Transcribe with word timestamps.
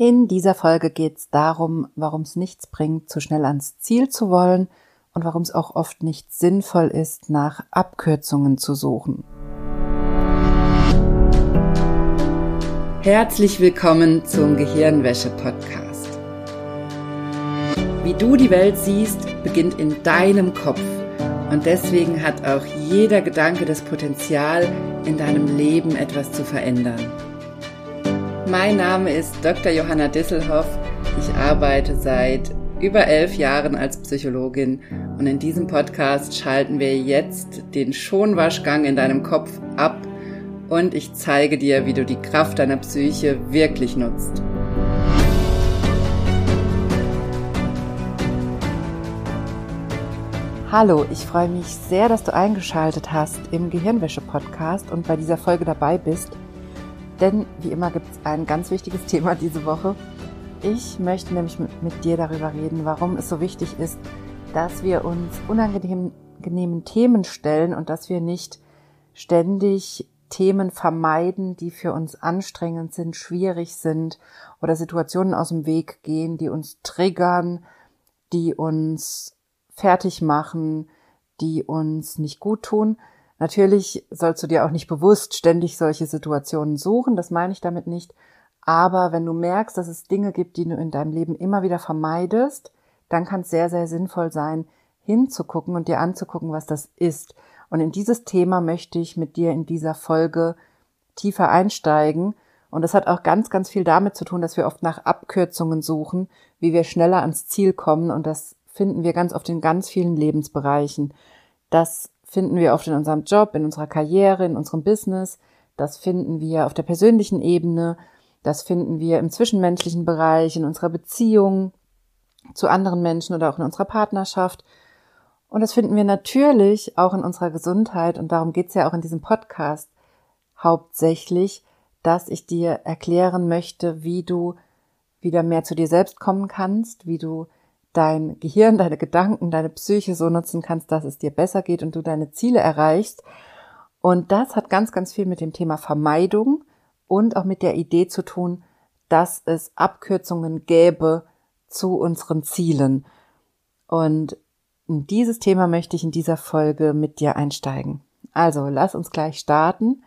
In 0.00 0.28
dieser 0.28 0.54
Folge 0.54 0.90
geht 0.90 1.18
es 1.18 1.28
darum, 1.28 1.88
warum 1.96 2.22
es 2.22 2.36
nichts 2.36 2.68
bringt, 2.68 3.10
zu 3.10 3.18
schnell 3.18 3.44
ans 3.44 3.78
Ziel 3.78 4.08
zu 4.08 4.30
wollen 4.30 4.68
und 5.12 5.24
warum 5.24 5.42
es 5.42 5.52
auch 5.52 5.74
oft 5.74 6.04
nicht 6.04 6.32
sinnvoll 6.32 6.86
ist, 6.86 7.30
nach 7.30 7.64
Abkürzungen 7.72 8.58
zu 8.58 8.76
suchen. 8.76 9.24
Herzlich 13.00 13.58
willkommen 13.58 14.24
zum 14.24 14.56
Gehirnwäsche-Podcast. 14.56 16.20
Wie 18.04 18.14
du 18.14 18.36
die 18.36 18.50
Welt 18.50 18.78
siehst, 18.78 19.26
beginnt 19.42 19.80
in 19.80 20.00
deinem 20.04 20.54
Kopf. 20.54 20.80
Und 21.50 21.66
deswegen 21.66 22.22
hat 22.22 22.46
auch 22.46 22.64
jeder 22.88 23.20
Gedanke 23.20 23.64
das 23.64 23.80
Potenzial, 23.80 24.64
in 25.04 25.18
deinem 25.18 25.56
Leben 25.56 25.96
etwas 25.96 26.30
zu 26.30 26.44
verändern. 26.44 27.27
Mein 28.50 28.78
Name 28.78 29.12
ist 29.12 29.34
Dr. 29.44 29.70
Johanna 29.72 30.08
Disselhoff. 30.08 30.66
Ich 31.18 31.28
arbeite 31.34 31.94
seit 31.94 32.50
über 32.80 33.06
elf 33.06 33.34
Jahren 33.34 33.74
als 33.74 33.98
Psychologin 33.98 34.80
und 35.18 35.26
in 35.26 35.38
diesem 35.38 35.66
Podcast 35.66 36.34
schalten 36.34 36.78
wir 36.78 36.96
jetzt 36.96 37.62
den 37.74 37.92
Schonwaschgang 37.92 38.86
in 38.86 38.96
deinem 38.96 39.22
Kopf 39.22 39.50
ab 39.76 39.98
und 40.70 40.94
ich 40.94 41.12
zeige 41.12 41.58
dir, 41.58 41.84
wie 41.84 41.92
du 41.92 42.06
die 42.06 42.16
Kraft 42.16 42.58
deiner 42.58 42.78
Psyche 42.78 43.38
wirklich 43.52 43.98
nutzt. 43.98 44.42
Hallo, 50.72 51.04
ich 51.10 51.18
freue 51.18 51.48
mich 51.48 51.66
sehr, 51.66 52.08
dass 52.08 52.24
du 52.24 52.32
eingeschaltet 52.32 53.12
hast 53.12 53.40
im 53.50 53.68
Gehirnwäsche-Podcast 53.68 54.90
und 54.90 55.06
bei 55.06 55.16
dieser 55.16 55.36
Folge 55.36 55.66
dabei 55.66 55.98
bist. 55.98 56.30
Denn 57.20 57.46
wie 57.60 57.72
immer 57.72 57.90
gibt 57.90 58.10
es 58.10 58.20
ein 58.24 58.46
ganz 58.46 58.70
wichtiges 58.70 59.04
Thema 59.06 59.34
diese 59.34 59.64
Woche. 59.64 59.94
Ich 60.62 60.98
möchte 60.98 61.34
nämlich 61.34 61.58
mit, 61.58 61.82
mit, 61.82 62.04
dir 62.04 62.16
darüber 62.16 62.52
reden, 62.52 62.84
warum 62.84 63.16
es 63.16 63.28
so 63.28 63.40
wichtig 63.40 63.78
ist, 63.78 63.98
dass 64.54 64.82
wir 64.82 65.04
uns 65.04 65.38
unangenehmen 65.46 66.84
Themen 66.84 67.24
stellen 67.24 67.74
und 67.74 67.90
dass 67.90 68.08
wir 68.08 68.20
nicht 68.20 68.58
ständig 69.14 70.08
Themen 70.30 70.70
vermeiden, 70.70 71.56
die 71.56 71.70
für 71.70 71.92
uns 71.92 72.14
anstrengend 72.14 72.92
sind, 72.92 73.16
schwierig 73.16 73.76
sind 73.76 74.18
oder 74.60 74.76
Situationen 74.76 75.34
aus 75.34 75.48
dem 75.50 75.64
Weg 75.64 76.02
gehen, 76.02 76.38
die 76.38 76.48
uns 76.48 76.78
triggern, 76.82 77.64
die 78.32 78.54
uns 78.54 79.36
fertig 79.70 80.20
machen, 80.20 80.88
die 81.40 81.62
uns 81.62 82.18
nicht 82.18 82.40
gut 82.40 82.62
tun, 82.62 82.98
Natürlich 83.38 84.04
sollst 84.10 84.42
du 84.42 84.46
dir 84.46 84.64
auch 84.64 84.70
nicht 84.70 84.88
bewusst 84.88 85.34
ständig 85.34 85.76
solche 85.78 86.06
Situationen 86.06 86.76
suchen, 86.76 87.16
das 87.16 87.30
meine 87.30 87.52
ich 87.52 87.60
damit 87.60 87.86
nicht. 87.86 88.14
Aber 88.62 89.12
wenn 89.12 89.24
du 89.24 89.32
merkst, 89.32 89.78
dass 89.78 89.88
es 89.88 90.04
Dinge 90.04 90.32
gibt, 90.32 90.56
die 90.56 90.64
du 90.64 90.74
in 90.74 90.90
deinem 90.90 91.12
Leben 91.12 91.34
immer 91.36 91.62
wieder 91.62 91.78
vermeidest, 91.78 92.72
dann 93.08 93.24
kann 93.24 93.40
es 93.42 93.50
sehr, 93.50 93.70
sehr 93.70 93.86
sinnvoll 93.86 94.32
sein, 94.32 94.66
hinzugucken 95.04 95.74
und 95.74 95.88
dir 95.88 96.00
anzugucken, 96.00 96.52
was 96.52 96.66
das 96.66 96.90
ist. 96.96 97.34
Und 97.70 97.80
in 97.80 97.92
dieses 97.92 98.24
Thema 98.24 98.60
möchte 98.60 98.98
ich 98.98 99.16
mit 99.16 99.36
dir 99.36 99.52
in 99.52 99.64
dieser 99.64 99.94
Folge 99.94 100.56
tiefer 101.16 101.48
einsteigen. 101.48 102.34
Und 102.70 102.82
das 102.82 102.92
hat 102.92 103.06
auch 103.06 103.22
ganz, 103.22 103.48
ganz 103.48 103.70
viel 103.70 103.84
damit 103.84 104.16
zu 104.16 104.24
tun, 104.24 104.42
dass 104.42 104.56
wir 104.56 104.66
oft 104.66 104.82
nach 104.82 105.04
Abkürzungen 105.04 105.80
suchen, 105.80 106.28
wie 106.60 106.72
wir 106.72 106.84
schneller 106.84 107.20
ans 107.22 107.46
Ziel 107.46 107.72
kommen. 107.72 108.10
Und 108.10 108.26
das 108.26 108.56
finden 108.66 109.02
wir 109.02 109.12
ganz 109.12 109.32
oft 109.32 109.48
in 109.48 109.60
ganz 109.60 109.88
vielen 109.88 110.16
Lebensbereichen. 110.16 111.14
Das 111.70 112.10
finden 112.28 112.56
wir 112.56 112.74
oft 112.74 112.86
in 112.86 112.94
unserem 112.94 113.24
Job, 113.24 113.54
in 113.54 113.64
unserer 113.64 113.86
Karriere, 113.86 114.44
in 114.44 114.56
unserem 114.56 114.82
Business. 114.82 115.38
Das 115.76 115.96
finden 115.96 116.40
wir 116.40 116.66
auf 116.66 116.74
der 116.74 116.82
persönlichen 116.82 117.40
Ebene. 117.40 117.96
Das 118.42 118.62
finden 118.62 119.00
wir 119.00 119.18
im 119.18 119.30
zwischenmenschlichen 119.30 120.04
Bereich, 120.04 120.56
in 120.56 120.64
unserer 120.64 120.90
Beziehung 120.90 121.72
zu 122.54 122.68
anderen 122.68 123.02
Menschen 123.02 123.34
oder 123.34 123.50
auch 123.50 123.58
in 123.58 123.64
unserer 123.64 123.86
Partnerschaft. 123.86 124.64
Und 125.48 125.62
das 125.62 125.72
finden 125.72 125.96
wir 125.96 126.04
natürlich 126.04 126.98
auch 126.98 127.14
in 127.14 127.24
unserer 127.24 127.50
Gesundheit. 127.50 128.18
Und 128.18 128.30
darum 128.30 128.52
geht's 128.52 128.74
ja 128.74 128.88
auch 128.88 128.94
in 128.94 129.00
diesem 129.00 129.22
Podcast 129.22 129.88
hauptsächlich, 130.62 131.64
dass 132.02 132.28
ich 132.28 132.46
dir 132.46 132.80
erklären 132.84 133.48
möchte, 133.48 134.02
wie 134.02 134.22
du 134.22 134.54
wieder 135.20 135.42
mehr 135.42 135.64
zu 135.64 135.74
dir 135.74 135.88
selbst 135.88 136.20
kommen 136.20 136.46
kannst, 136.46 137.06
wie 137.06 137.18
du 137.18 137.46
dein 137.98 138.38
Gehirn, 138.38 138.78
deine 138.78 138.96
Gedanken, 138.96 139.50
deine 139.50 139.70
Psyche 139.70 140.14
so 140.14 140.28
nutzen 140.28 140.62
kannst, 140.62 140.92
dass 140.92 141.02
es 141.02 141.18
dir 141.18 141.32
besser 141.32 141.62
geht 141.62 141.82
und 141.82 141.96
du 141.96 142.00
deine 142.00 142.30
Ziele 142.30 142.60
erreichst. 142.60 143.24
Und 144.00 144.30
das 144.30 144.54
hat 144.54 144.70
ganz, 144.70 144.92
ganz 144.92 145.12
viel 145.12 145.26
mit 145.26 145.40
dem 145.40 145.52
Thema 145.52 145.78
Vermeidung 145.78 146.62
und 147.08 147.34
auch 147.34 147.42
mit 147.42 147.60
der 147.60 147.74
Idee 147.74 148.06
zu 148.06 148.24
tun, 148.24 148.62
dass 149.08 149.42
es 149.46 149.72
Abkürzungen 149.74 150.64
gäbe 150.64 151.24
zu 151.66 151.96
unseren 151.98 152.44
Zielen. 152.44 153.04
Und 153.88 154.36
in 154.86 155.08
dieses 155.08 155.40
Thema 155.40 155.66
möchte 155.66 155.96
ich 155.96 156.04
in 156.04 156.12
dieser 156.12 156.36
Folge 156.36 156.94
mit 156.94 157.18
dir 157.18 157.34
einsteigen. 157.34 158.02
Also 158.32 158.68
lass 158.68 158.94
uns 158.94 159.10
gleich 159.10 159.40
starten 159.40 160.04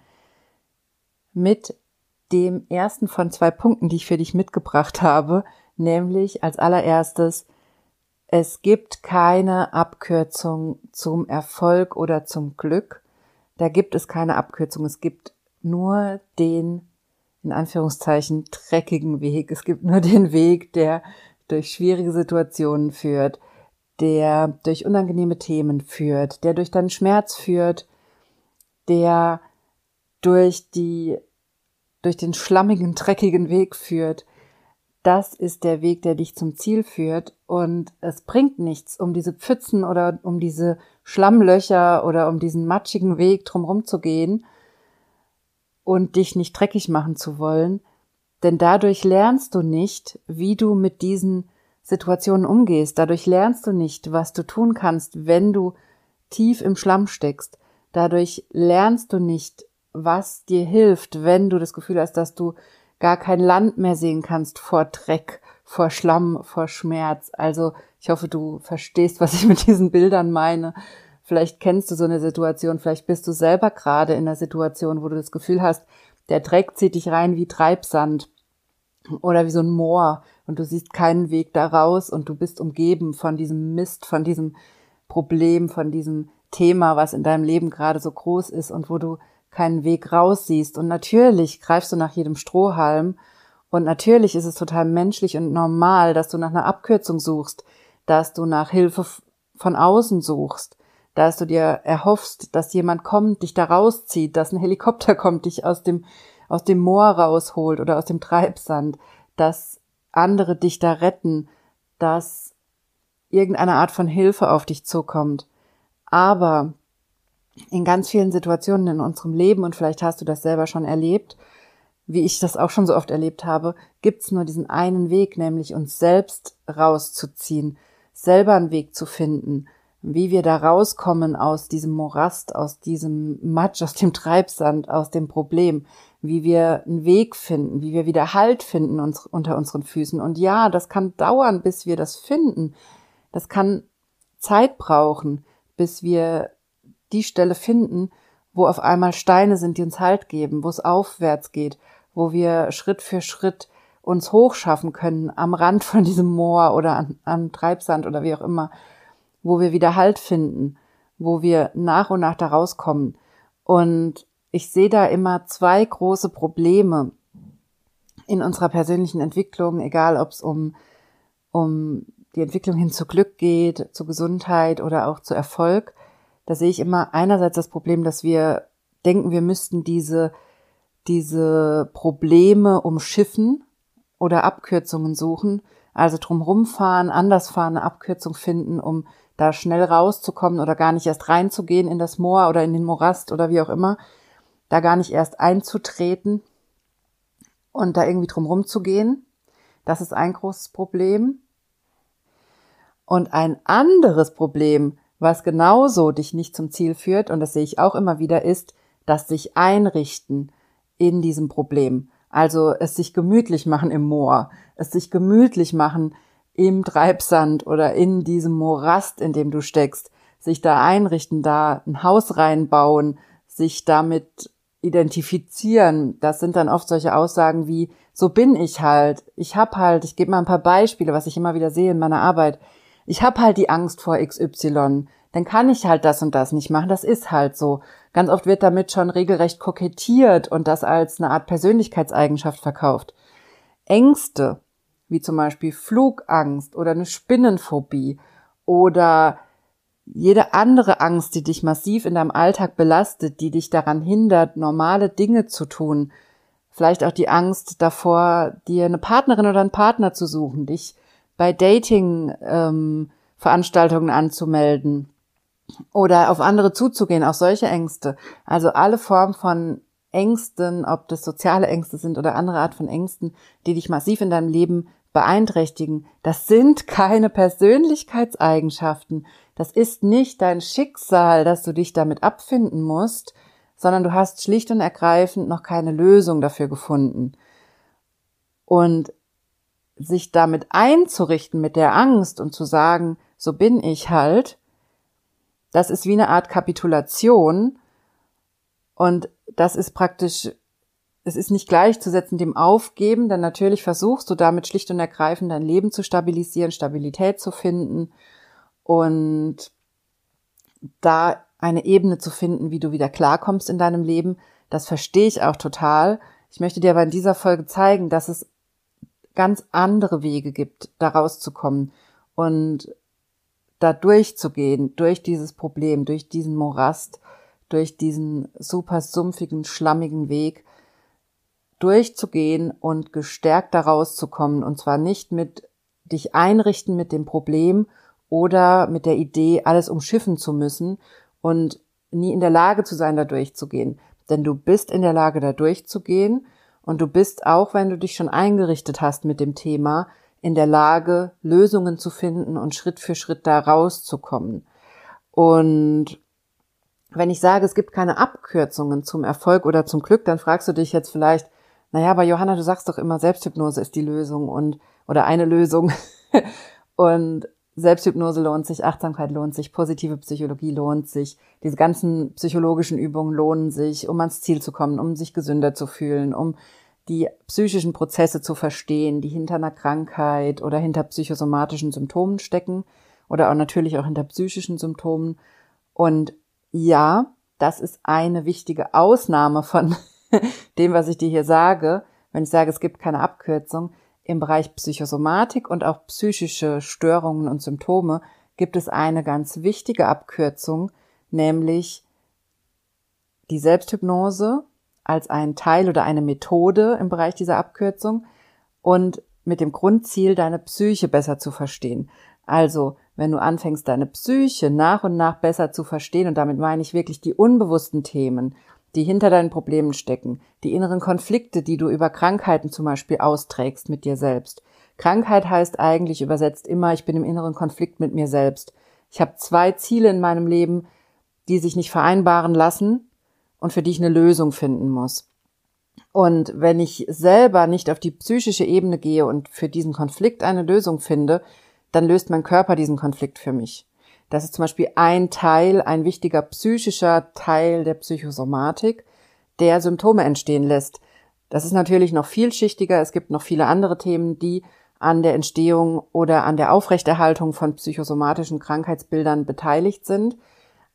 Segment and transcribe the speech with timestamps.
[1.33, 1.75] mit
[2.31, 5.43] dem ersten von zwei Punkten, die ich für dich mitgebracht habe,
[5.75, 7.45] nämlich als allererstes
[8.33, 13.03] es gibt keine Abkürzung zum Erfolg oder zum Glück.
[13.57, 14.85] Da gibt es keine Abkürzung.
[14.85, 16.87] Es gibt nur den,
[17.43, 19.51] in Anführungszeichen, dreckigen Weg.
[19.51, 21.03] Es gibt nur den Weg, der
[21.49, 23.37] durch schwierige Situationen führt,
[23.99, 27.85] der durch unangenehme Themen führt, der durch deinen Schmerz führt,
[28.87, 29.41] der
[30.21, 31.17] durch die,
[32.01, 34.25] durch den schlammigen, dreckigen Weg führt,
[35.03, 37.33] das ist der Weg, der dich zum Ziel führt.
[37.47, 43.17] Und es bringt nichts, um diese Pfützen oder um diese Schlammlöcher oder um diesen matschigen
[43.17, 44.45] Weg drumherum zu gehen
[45.83, 47.81] und dich nicht dreckig machen zu wollen.
[48.43, 51.49] Denn dadurch lernst du nicht, wie du mit diesen
[51.81, 52.97] Situationen umgehst.
[52.99, 55.73] Dadurch lernst du nicht, was du tun kannst, wenn du
[56.29, 57.57] tief im Schlamm steckst.
[57.91, 62.53] Dadurch lernst du nicht, was dir hilft, wenn du das Gefühl hast, dass du
[63.01, 67.31] gar kein Land mehr sehen kannst vor Dreck, vor Schlamm, vor Schmerz.
[67.33, 70.73] Also ich hoffe, du verstehst, was ich mit diesen Bildern meine.
[71.23, 75.09] Vielleicht kennst du so eine Situation, vielleicht bist du selber gerade in einer Situation, wo
[75.09, 75.83] du das Gefühl hast,
[76.29, 78.29] der Dreck zieht dich rein wie Treibsand
[79.21, 82.61] oder wie so ein Moor und du siehst keinen Weg da raus und du bist
[82.61, 84.55] umgeben von diesem Mist, von diesem
[85.07, 89.17] Problem, von diesem Thema, was in deinem Leben gerade so groß ist und wo du
[89.51, 90.77] keinen Weg raus siehst.
[90.77, 93.17] Und natürlich greifst du nach jedem Strohhalm.
[93.69, 97.63] Und natürlich ist es total menschlich und normal, dass du nach einer Abkürzung suchst,
[98.05, 99.05] dass du nach Hilfe
[99.55, 100.77] von außen suchst,
[101.13, 105.63] dass du dir erhoffst, dass jemand kommt, dich da rauszieht, dass ein Helikopter kommt, dich
[105.65, 106.05] aus dem,
[106.49, 108.97] aus dem Moor rausholt oder aus dem Treibsand,
[109.35, 109.79] dass
[110.11, 111.47] andere dich da retten,
[111.99, 112.53] dass
[113.29, 115.47] irgendeine Art von Hilfe auf dich zukommt.
[116.05, 116.73] Aber
[117.69, 121.37] in ganz vielen Situationen in unserem Leben, und vielleicht hast du das selber schon erlebt,
[122.07, 125.73] wie ich das auch schon so oft erlebt habe, gibt's nur diesen einen Weg, nämlich
[125.73, 127.77] uns selbst rauszuziehen,
[128.13, 129.67] selber einen Weg zu finden,
[130.01, 135.27] wie wir da rauskommen aus diesem Morast, aus diesem Matsch, aus dem Treibsand, aus dem
[135.27, 135.85] Problem,
[136.21, 140.19] wie wir einen Weg finden, wie wir wieder Halt finden uns, unter unseren Füßen.
[140.19, 142.73] Und ja, das kann dauern, bis wir das finden.
[143.31, 143.83] Das kann
[144.37, 145.45] Zeit brauchen,
[145.77, 146.49] bis wir
[147.11, 148.11] die Stelle finden,
[148.53, 151.77] wo auf einmal Steine sind, die uns Halt geben, wo es aufwärts geht,
[152.13, 153.69] wo wir Schritt für Schritt
[154.01, 158.41] uns hochschaffen können am Rand von diesem Moor oder an, am Treibsand oder wie auch
[158.41, 158.71] immer,
[159.43, 160.77] wo wir wieder Halt finden,
[161.17, 163.15] wo wir nach und nach da rauskommen.
[163.63, 167.11] Und ich sehe da immer zwei große Probleme
[168.27, 170.75] in unserer persönlichen Entwicklung, egal ob es um,
[171.51, 172.05] um
[172.35, 175.93] die Entwicklung hin zu Glück geht, zu Gesundheit oder auch zu Erfolg.
[176.45, 178.67] Da sehe ich immer einerseits das Problem, dass wir
[179.05, 180.31] denken, wir müssten diese,
[181.07, 183.63] diese Probleme umschiffen
[184.19, 185.61] oder Abkürzungen suchen,
[185.93, 189.07] also drumherum fahren, anders fahren, eine Abkürzung finden, um
[189.37, 193.31] da schnell rauszukommen oder gar nicht erst reinzugehen in das Moor oder in den Morast
[193.31, 193.97] oder wie auch immer,
[194.69, 196.41] da gar nicht erst einzutreten
[197.71, 199.25] und da irgendwie drumherum zu gehen.
[199.85, 201.39] Das ist ein großes Problem.
[203.05, 207.79] Und ein anderes Problem, was genauso dich nicht zum Ziel führt, und das sehe ich
[207.79, 208.73] auch immer wieder, ist,
[209.05, 210.51] dass sich einrichten
[210.97, 212.09] in diesem Problem.
[212.29, 216.15] Also es sich gemütlich machen im Moor, es sich gemütlich machen
[216.53, 222.03] im Treibsand oder in diesem Morast, in dem du steckst, sich da einrichten, da ein
[222.03, 224.49] Haus reinbauen, sich damit
[224.81, 226.19] identifizieren.
[226.19, 230.15] Das sind dann oft solche Aussagen wie, so bin ich halt, ich hab halt, ich
[230.15, 232.59] gebe mal ein paar Beispiele, was ich immer wieder sehe in meiner Arbeit.
[233.05, 236.69] Ich hab halt die Angst vor XY, dann kann ich halt das und das nicht
[236.69, 237.81] machen, das ist halt so.
[238.13, 243.13] Ganz oft wird damit schon regelrecht kokettiert und das als eine Art Persönlichkeitseigenschaft verkauft.
[243.85, 244.59] Ängste,
[245.07, 248.19] wie zum Beispiel Flugangst oder eine Spinnenphobie
[248.65, 249.39] oder
[250.05, 255.09] jede andere Angst, die dich massiv in deinem Alltag belastet, die dich daran hindert, normale
[255.09, 256.11] Dinge zu tun,
[256.69, 260.95] vielleicht auch die Angst davor, dir eine Partnerin oder einen Partner zu suchen, dich
[261.41, 263.09] bei Dating ähm,
[263.43, 265.09] anzumelden
[265.91, 268.15] oder auf andere zuzugehen, auch solche Ängste.
[268.45, 273.33] Also alle Formen von Ängsten, ob das soziale Ängste sind oder andere Art von Ängsten,
[273.65, 279.25] die dich massiv in deinem Leben beeinträchtigen, das sind keine Persönlichkeitseigenschaften.
[279.55, 283.33] Das ist nicht dein Schicksal, dass du dich damit abfinden musst,
[283.77, 287.31] sondern du hast schlicht und ergreifend noch keine Lösung dafür gefunden.
[288.65, 289.11] Und
[289.97, 294.57] sich damit einzurichten mit der Angst und zu sagen, so bin ich halt,
[295.71, 297.79] das ist wie eine Art Kapitulation
[298.95, 300.51] und das ist praktisch,
[301.23, 305.61] es ist nicht gleichzusetzen dem Aufgeben, denn natürlich versuchst du damit schlicht und ergreifend dein
[305.61, 308.11] Leben zu stabilisieren, Stabilität zu finden
[308.83, 309.71] und
[310.99, 314.37] da eine Ebene zu finden, wie du wieder klarkommst in deinem Leben.
[314.69, 316.19] Das verstehe ich auch total.
[316.49, 318.47] Ich möchte dir aber in dieser Folge zeigen, dass es
[319.35, 321.91] ganz andere Wege gibt, da rauszukommen
[322.35, 322.93] und
[323.79, 327.19] da durchzugehen, durch dieses Problem, durch diesen Morast,
[327.69, 330.65] durch diesen super sumpfigen, schlammigen Weg,
[331.79, 334.63] durchzugehen und gestärkt da rauszukommen.
[334.63, 335.67] Und zwar nicht mit
[336.05, 337.87] dich einrichten mit dem Problem
[338.29, 340.99] oder mit der Idee, alles umschiffen zu müssen
[341.41, 341.79] und
[342.11, 343.99] nie in der Lage zu sein, da durchzugehen.
[344.29, 346.45] Denn du bist in der Lage, da durchzugehen
[346.83, 350.07] und du bist auch, wenn du dich schon eingerichtet hast mit dem Thema,
[350.41, 354.65] in der Lage, Lösungen zu finden und Schritt für Schritt da rauszukommen.
[355.29, 356.19] Und
[357.11, 360.73] wenn ich sage, es gibt keine Abkürzungen zum Erfolg oder zum Glück, dann fragst du
[360.73, 361.47] dich jetzt vielleicht,
[361.91, 365.91] naja, aber Johanna, du sagst doch immer, Selbsthypnose ist die Lösung und, oder eine Lösung.
[366.95, 373.33] und Selbsthypnose lohnt sich, Achtsamkeit lohnt sich, positive Psychologie lohnt sich, diese ganzen psychologischen Übungen
[373.33, 376.55] lohnen sich, um ans Ziel zu kommen, um sich gesünder zu fühlen, um
[377.07, 382.83] die psychischen Prozesse zu verstehen, die hinter einer Krankheit oder hinter psychosomatischen Symptomen stecken
[383.29, 385.39] oder auch natürlich auch hinter psychischen Symptomen.
[385.93, 386.33] Und
[386.71, 389.95] ja, das ist eine wichtige Ausnahme von
[390.77, 393.91] dem, was ich dir hier sage, wenn ich sage, es gibt keine Abkürzung.
[394.23, 398.21] Im Bereich Psychosomatik und auch psychische Störungen und Symptome
[398.55, 400.91] gibt es eine ganz wichtige Abkürzung,
[401.31, 402.03] nämlich
[403.49, 404.63] die Selbsthypnose
[405.03, 408.25] als ein Teil oder eine Methode im Bereich dieser Abkürzung
[408.81, 412.09] und mit dem Grundziel, deine Psyche besser zu verstehen.
[412.45, 416.81] Also, wenn du anfängst, deine Psyche nach und nach besser zu verstehen, und damit meine
[416.81, 418.55] ich wirklich die unbewussten Themen,
[418.95, 423.89] die hinter deinen Problemen stecken, die inneren Konflikte, die du über Krankheiten zum Beispiel austrägst
[423.89, 424.63] mit dir selbst.
[424.97, 428.73] Krankheit heißt eigentlich übersetzt immer, ich bin im inneren Konflikt mit mir selbst.
[429.09, 430.87] Ich habe zwei Ziele in meinem Leben,
[431.47, 433.09] die sich nicht vereinbaren lassen
[433.59, 435.29] und für die ich eine Lösung finden muss.
[436.11, 440.63] Und wenn ich selber nicht auf die psychische Ebene gehe und für diesen Konflikt eine
[440.63, 441.41] Lösung finde,
[441.91, 443.85] dann löst mein Körper diesen Konflikt für mich.
[444.31, 449.03] Das ist zum Beispiel ein Teil, ein wichtiger psychischer Teil der Psychosomatik,
[449.59, 451.01] der Symptome entstehen lässt.
[451.49, 453.01] Das ist natürlich noch vielschichtiger.
[453.01, 454.63] Es gibt noch viele andere Themen, die
[454.99, 460.37] an der Entstehung oder an der Aufrechterhaltung von psychosomatischen Krankheitsbildern beteiligt sind.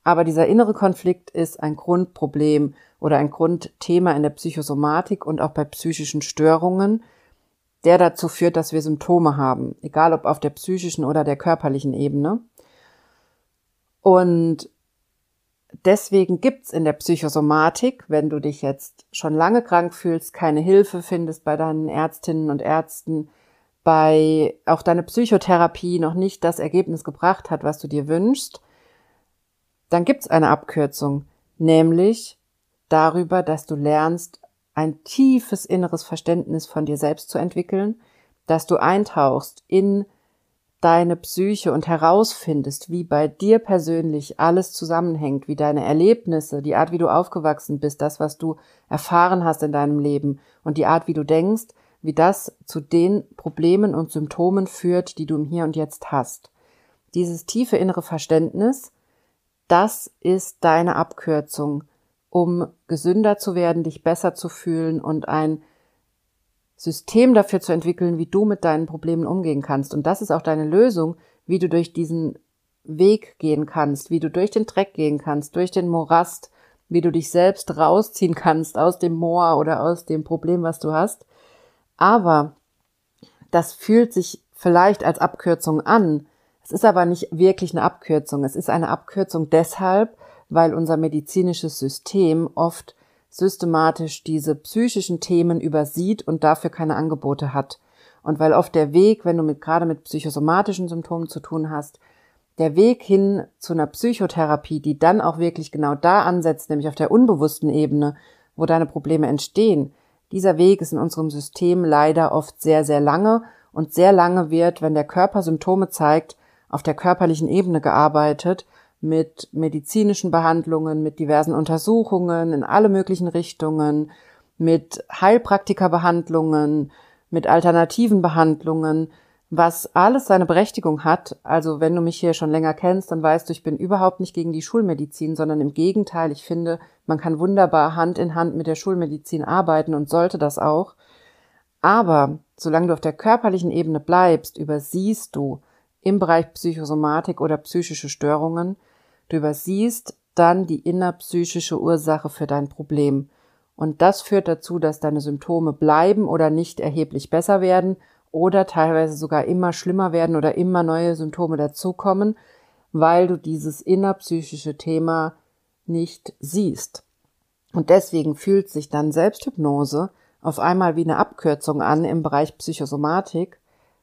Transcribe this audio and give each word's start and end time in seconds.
Aber 0.02 0.24
dieser 0.24 0.46
innere 0.46 0.72
Konflikt 0.72 1.28
ist 1.28 1.62
ein 1.62 1.76
Grundproblem 1.76 2.72
oder 3.00 3.18
ein 3.18 3.30
Grundthema 3.30 4.12
in 4.12 4.22
der 4.22 4.30
Psychosomatik 4.30 5.26
und 5.26 5.42
auch 5.42 5.50
bei 5.50 5.64
psychischen 5.64 6.22
Störungen, 6.22 7.04
der 7.84 7.98
dazu 7.98 8.28
führt, 8.28 8.56
dass 8.56 8.72
wir 8.72 8.80
Symptome 8.80 9.36
haben, 9.36 9.76
egal 9.82 10.14
ob 10.14 10.24
auf 10.24 10.40
der 10.40 10.50
psychischen 10.50 11.04
oder 11.04 11.22
der 11.22 11.36
körperlichen 11.36 11.92
Ebene. 11.92 12.40
Und 14.06 14.70
deswegen 15.84 16.40
gibt's 16.40 16.72
in 16.72 16.84
der 16.84 16.92
Psychosomatik, 16.92 18.04
wenn 18.06 18.30
du 18.30 18.38
dich 18.38 18.62
jetzt 18.62 19.04
schon 19.10 19.34
lange 19.34 19.62
krank 19.62 19.92
fühlst, 19.94 20.32
keine 20.32 20.60
Hilfe 20.60 21.02
findest 21.02 21.42
bei 21.42 21.56
deinen 21.56 21.88
Ärztinnen 21.88 22.50
und 22.50 22.62
Ärzten, 22.62 23.28
bei 23.82 24.54
auch 24.64 24.82
deine 24.82 25.02
Psychotherapie 25.02 25.98
noch 25.98 26.14
nicht 26.14 26.44
das 26.44 26.60
Ergebnis 26.60 27.02
gebracht 27.02 27.50
hat, 27.50 27.64
was 27.64 27.80
du 27.80 27.88
dir 27.88 28.06
wünschst, 28.06 28.60
dann 29.88 30.04
gibt's 30.04 30.28
eine 30.28 30.50
Abkürzung, 30.50 31.24
nämlich 31.58 32.38
darüber, 32.88 33.42
dass 33.42 33.66
du 33.66 33.74
lernst, 33.74 34.38
ein 34.74 35.02
tiefes 35.02 35.64
inneres 35.64 36.04
Verständnis 36.04 36.66
von 36.66 36.86
dir 36.86 36.96
selbst 36.96 37.28
zu 37.28 37.38
entwickeln, 37.38 38.00
dass 38.46 38.68
du 38.68 38.76
eintauchst 38.76 39.64
in 39.66 40.06
deine 40.86 41.16
Psyche 41.16 41.72
und 41.72 41.88
herausfindest, 41.88 42.90
wie 42.90 43.02
bei 43.02 43.26
dir 43.26 43.58
persönlich 43.58 44.38
alles 44.38 44.70
zusammenhängt, 44.70 45.48
wie 45.48 45.56
deine 45.56 45.84
Erlebnisse, 45.84 46.62
die 46.62 46.76
Art, 46.76 46.92
wie 46.92 46.98
du 46.98 47.08
aufgewachsen 47.08 47.80
bist, 47.80 48.00
das, 48.00 48.20
was 48.20 48.38
du 48.38 48.54
erfahren 48.88 49.42
hast 49.42 49.64
in 49.64 49.72
deinem 49.72 49.98
Leben 49.98 50.38
und 50.62 50.78
die 50.78 50.86
Art, 50.86 51.08
wie 51.08 51.12
du 51.12 51.24
denkst, 51.24 51.74
wie 52.02 52.12
das 52.12 52.56
zu 52.66 52.80
den 52.80 53.24
Problemen 53.36 53.96
und 53.96 54.12
Symptomen 54.12 54.68
führt, 54.68 55.18
die 55.18 55.26
du 55.26 55.34
im 55.34 55.44
Hier 55.44 55.64
und 55.64 55.74
Jetzt 55.74 56.12
hast. 56.12 56.50
Dieses 57.14 57.46
tiefe 57.46 57.76
innere 57.76 58.02
Verständnis 58.02 58.92
das 59.68 60.12
ist 60.20 60.58
deine 60.60 60.94
Abkürzung, 60.94 61.84
um 62.30 62.68
gesünder 62.86 63.36
zu 63.36 63.54
werden, 63.54 63.82
dich 63.82 64.04
besser 64.04 64.34
zu 64.34 64.48
fühlen 64.48 65.00
und 65.00 65.28
ein 65.28 65.62
System 66.76 67.34
dafür 67.34 67.60
zu 67.60 67.72
entwickeln, 67.72 68.18
wie 68.18 68.26
du 68.26 68.44
mit 68.44 68.64
deinen 68.64 68.86
Problemen 68.86 69.26
umgehen 69.26 69.62
kannst. 69.62 69.94
Und 69.94 70.06
das 70.06 70.22
ist 70.22 70.30
auch 70.30 70.42
deine 70.42 70.64
Lösung, 70.64 71.16
wie 71.46 71.58
du 71.58 71.68
durch 71.68 71.92
diesen 71.92 72.38
Weg 72.84 73.38
gehen 73.38 73.66
kannst, 73.66 74.10
wie 74.10 74.20
du 74.20 74.30
durch 74.30 74.50
den 74.50 74.66
Dreck 74.66 74.94
gehen 74.94 75.18
kannst, 75.18 75.56
durch 75.56 75.70
den 75.70 75.88
Morast, 75.88 76.50
wie 76.88 77.00
du 77.00 77.10
dich 77.10 77.30
selbst 77.30 77.76
rausziehen 77.76 78.34
kannst 78.34 78.78
aus 78.78 78.98
dem 78.98 79.14
Moor 79.14 79.56
oder 79.56 79.82
aus 79.82 80.04
dem 80.04 80.22
Problem, 80.22 80.62
was 80.62 80.78
du 80.78 80.92
hast. 80.92 81.24
Aber 81.96 82.52
das 83.50 83.72
fühlt 83.72 84.12
sich 84.12 84.42
vielleicht 84.52 85.02
als 85.02 85.18
Abkürzung 85.18 85.80
an, 85.80 86.26
es 86.66 86.72
ist 86.72 86.84
aber 86.84 87.06
nicht 87.06 87.28
wirklich 87.30 87.74
eine 87.74 87.82
Abkürzung. 87.82 88.42
Es 88.42 88.56
ist 88.56 88.70
eine 88.70 88.88
Abkürzung 88.88 89.50
deshalb, 89.50 90.16
weil 90.48 90.74
unser 90.74 90.96
medizinisches 90.96 91.78
System 91.78 92.50
oft 92.56 92.95
systematisch 93.36 94.24
diese 94.24 94.54
psychischen 94.54 95.20
Themen 95.20 95.60
übersieht 95.60 96.26
und 96.26 96.42
dafür 96.42 96.70
keine 96.70 96.96
Angebote 96.96 97.52
hat. 97.52 97.78
Und 98.22 98.38
weil 98.38 98.52
oft 98.52 98.74
der 98.74 98.92
Weg, 98.92 99.24
wenn 99.24 99.36
du 99.36 99.42
mit, 99.42 99.60
gerade 99.60 99.86
mit 99.86 100.04
psychosomatischen 100.04 100.88
Symptomen 100.88 101.28
zu 101.28 101.40
tun 101.40 101.70
hast, 101.70 102.00
der 102.58 102.74
Weg 102.74 103.02
hin 103.02 103.44
zu 103.58 103.74
einer 103.74 103.86
Psychotherapie, 103.86 104.80
die 104.80 104.98
dann 104.98 105.20
auch 105.20 105.38
wirklich 105.38 105.70
genau 105.70 105.94
da 105.94 106.22
ansetzt, 106.22 106.70
nämlich 106.70 106.88
auf 106.88 106.94
der 106.94 107.10
unbewussten 107.10 107.68
Ebene, 107.68 108.16
wo 108.56 108.64
deine 108.64 108.86
Probleme 108.86 109.26
entstehen, 109.26 109.92
dieser 110.32 110.56
Weg 110.56 110.80
ist 110.80 110.92
in 110.92 110.98
unserem 110.98 111.30
System 111.30 111.84
leider 111.84 112.32
oft 112.32 112.60
sehr, 112.60 112.84
sehr 112.84 113.00
lange 113.00 113.42
und 113.72 113.92
sehr 113.92 114.12
lange 114.12 114.50
wird, 114.50 114.82
wenn 114.82 114.94
der 114.94 115.04
Körper 115.04 115.42
Symptome 115.42 115.90
zeigt, 115.90 116.36
auf 116.68 116.82
der 116.82 116.94
körperlichen 116.94 117.48
Ebene 117.48 117.80
gearbeitet, 117.80 118.66
mit 119.00 119.48
medizinischen 119.52 120.30
Behandlungen, 120.30 121.02
mit 121.02 121.18
diversen 121.18 121.54
Untersuchungen 121.54 122.52
in 122.52 122.64
alle 122.64 122.88
möglichen 122.88 123.28
Richtungen, 123.28 124.10
mit 124.58 125.04
Heilpraktikerbehandlungen, 125.12 126.92
mit 127.30 127.46
alternativen 127.46 128.22
Behandlungen, 128.22 129.08
was 129.50 129.94
alles 129.94 130.26
seine 130.26 130.46
Berechtigung 130.46 131.04
hat. 131.04 131.38
Also 131.42 131.80
wenn 131.80 131.94
du 131.94 132.00
mich 132.00 132.18
hier 132.18 132.34
schon 132.34 132.50
länger 132.50 132.74
kennst, 132.74 133.12
dann 133.12 133.22
weißt 133.22 133.48
du, 133.48 133.52
ich 133.52 133.62
bin 133.62 133.76
überhaupt 133.76 134.18
nicht 134.20 134.34
gegen 134.34 134.52
die 134.52 134.62
Schulmedizin, 134.62 135.36
sondern 135.36 135.60
im 135.60 135.74
Gegenteil, 135.74 136.32
ich 136.32 136.42
finde, 136.42 136.80
man 137.06 137.18
kann 137.18 137.38
wunderbar 137.38 137.94
Hand 137.94 138.18
in 138.18 138.34
Hand 138.34 138.56
mit 138.56 138.66
der 138.66 138.74
Schulmedizin 138.74 139.44
arbeiten 139.44 139.94
und 139.94 140.08
sollte 140.08 140.38
das 140.38 140.58
auch. 140.58 140.94
Aber 141.80 142.38
solange 142.56 142.88
du 142.88 142.92
auf 142.94 143.00
der 143.00 143.12
körperlichen 143.12 143.70
Ebene 143.70 144.00
bleibst, 144.00 144.58
übersiehst 144.58 145.36
du, 145.36 145.60
im 146.06 146.20
Bereich 146.20 146.52
Psychosomatik 146.52 147.40
oder 147.40 147.56
psychische 147.56 148.08
Störungen. 148.08 148.76
Du 149.28 149.36
übersiehst 149.36 150.16
dann 150.34 150.66
die 150.66 150.80
innerpsychische 150.80 151.80
Ursache 151.80 152.28
für 152.28 152.46
dein 152.46 152.68
Problem. 152.68 153.28
Und 153.74 154.02
das 154.02 154.22
führt 154.22 154.48
dazu, 154.48 154.78
dass 154.78 155.00
deine 155.00 155.20
Symptome 155.20 155.72
bleiben 155.72 156.28
oder 156.28 156.50
nicht 156.50 156.80
erheblich 156.80 157.30
besser 157.30 157.60
werden 157.60 157.96
oder 158.30 158.66
teilweise 158.66 159.16
sogar 159.16 159.44
immer 159.44 159.72
schlimmer 159.72 160.12
werden 160.12 160.36
oder 160.36 160.56
immer 160.56 160.82
neue 160.82 161.14
Symptome 161.14 161.56
dazukommen, 161.56 162.36
weil 162.92 163.26
du 163.26 163.36
dieses 163.36 163.80
innerpsychische 163.80 164.76
Thema 164.76 165.34
nicht 165.86 166.34
siehst. 166.40 167.04
Und 167.72 167.90
deswegen 167.90 168.36
fühlt 168.36 168.70
sich 168.70 168.88
dann 168.88 169.12
Selbsthypnose 169.12 170.10
auf 170.40 170.58
einmal 170.58 170.96
wie 170.96 171.04
eine 171.04 171.18
Abkürzung 171.18 171.82
an 171.82 172.04
im 172.04 172.22
Bereich 172.22 172.56
Psychosomatik. 172.56 173.58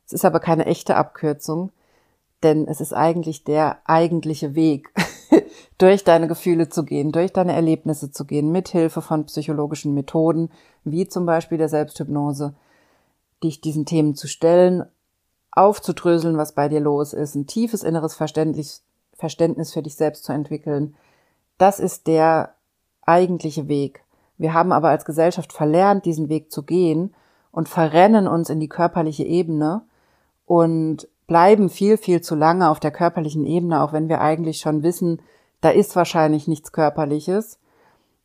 Es 0.06 0.14
ist 0.14 0.26
aber 0.26 0.40
keine 0.40 0.66
echte 0.66 0.96
Abkürzung, 0.96 1.72
denn 2.44 2.68
es 2.68 2.82
ist 2.82 2.94
eigentlich 2.94 3.44
der 3.44 3.80
eigentliche 3.86 4.56
Weg, 4.56 4.94
durch 5.78 6.04
deine 6.04 6.28
Gefühle 6.28 6.70
zu 6.70 6.84
gehen, 6.84 7.12
durch 7.12 7.34
deine 7.34 7.54
Erlebnisse 7.54 8.12
zu 8.12 8.26
gehen, 8.26 8.52
mit 8.52 8.70
Hilfe 8.70 9.02
von 9.02 9.26
psychologischen 9.26 9.94
Methoden, 9.94 10.50
wie 10.84 11.08
zum 11.08 11.26
Beispiel 11.26 11.58
der 11.58 11.70
Selbsthypnose, 11.70 12.54
dich 13.44 13.62
diesen 13.62 13.86
Themen 13.86 14.16
zu 14.16 14.28
stellen, 14.28 14.86
aufzudröseln, 15.52 16.38
was 16.38 16.54
bei 16.54 16.70
dir 16.70 16.80
los 16.80 17.14
ist, 17.14 17.36
ein 17.36 17.48
tiefes 17.48 17.84
inneres 17.84 18.16
Verständnis, 18.16 18.84
Verständnis 19.14 19.74
für 19.74 19.82
dich 19.82 19.96
selbst 19.96 20.24
zu 20.24 20.34
entwickeln. 20.34 20.96
Das 21.58 21.80
ist 21.80 22.08
der 22.08 22.56
eigentliche 23.02 23.68
Weg. 23.68 24.04
Wir 24.38 24.54
haben 24.54 24.72
aber 24.72 24.90
als 24.90 25.06
Gesellschaft 25.06 25.54
verlernt, 25.54 26.06
diesen 26.06 26.30
Weg 26.30 26.52
zu 26.52 26.64
gehen 26.64 27.14
und 27.52 27.70
verrennen 27.70 28.28
uns 28.28 28.50
in 28.50 28.60
die 28.60 28.70
körperliche 28.70 29.24
Ebene 29.24 29.84
und 30.46 31.08
bleiben 31.28 31.70
viel, 31.70 31.98
viel 31.98 32.22
zu 32.22 32.36
lange 32.36 32.70
auf 32.70 32.80
der 32.80 32.92
körperlichen 32.92 33.46
Ebene, 33.46 33.82
auch 33.82 33.94
wenn 33.94 34.10
wir 34.10 34.22
eigentlich 34.22 34.58
schon 34.58 34.84
wissen, 34.84 35.22
da 35.62 35.70
ist 35.70 35.96
wahrscheinlich 35.96 36.48
nichts 36.48 36.72
Körperliches. 36.72 37.60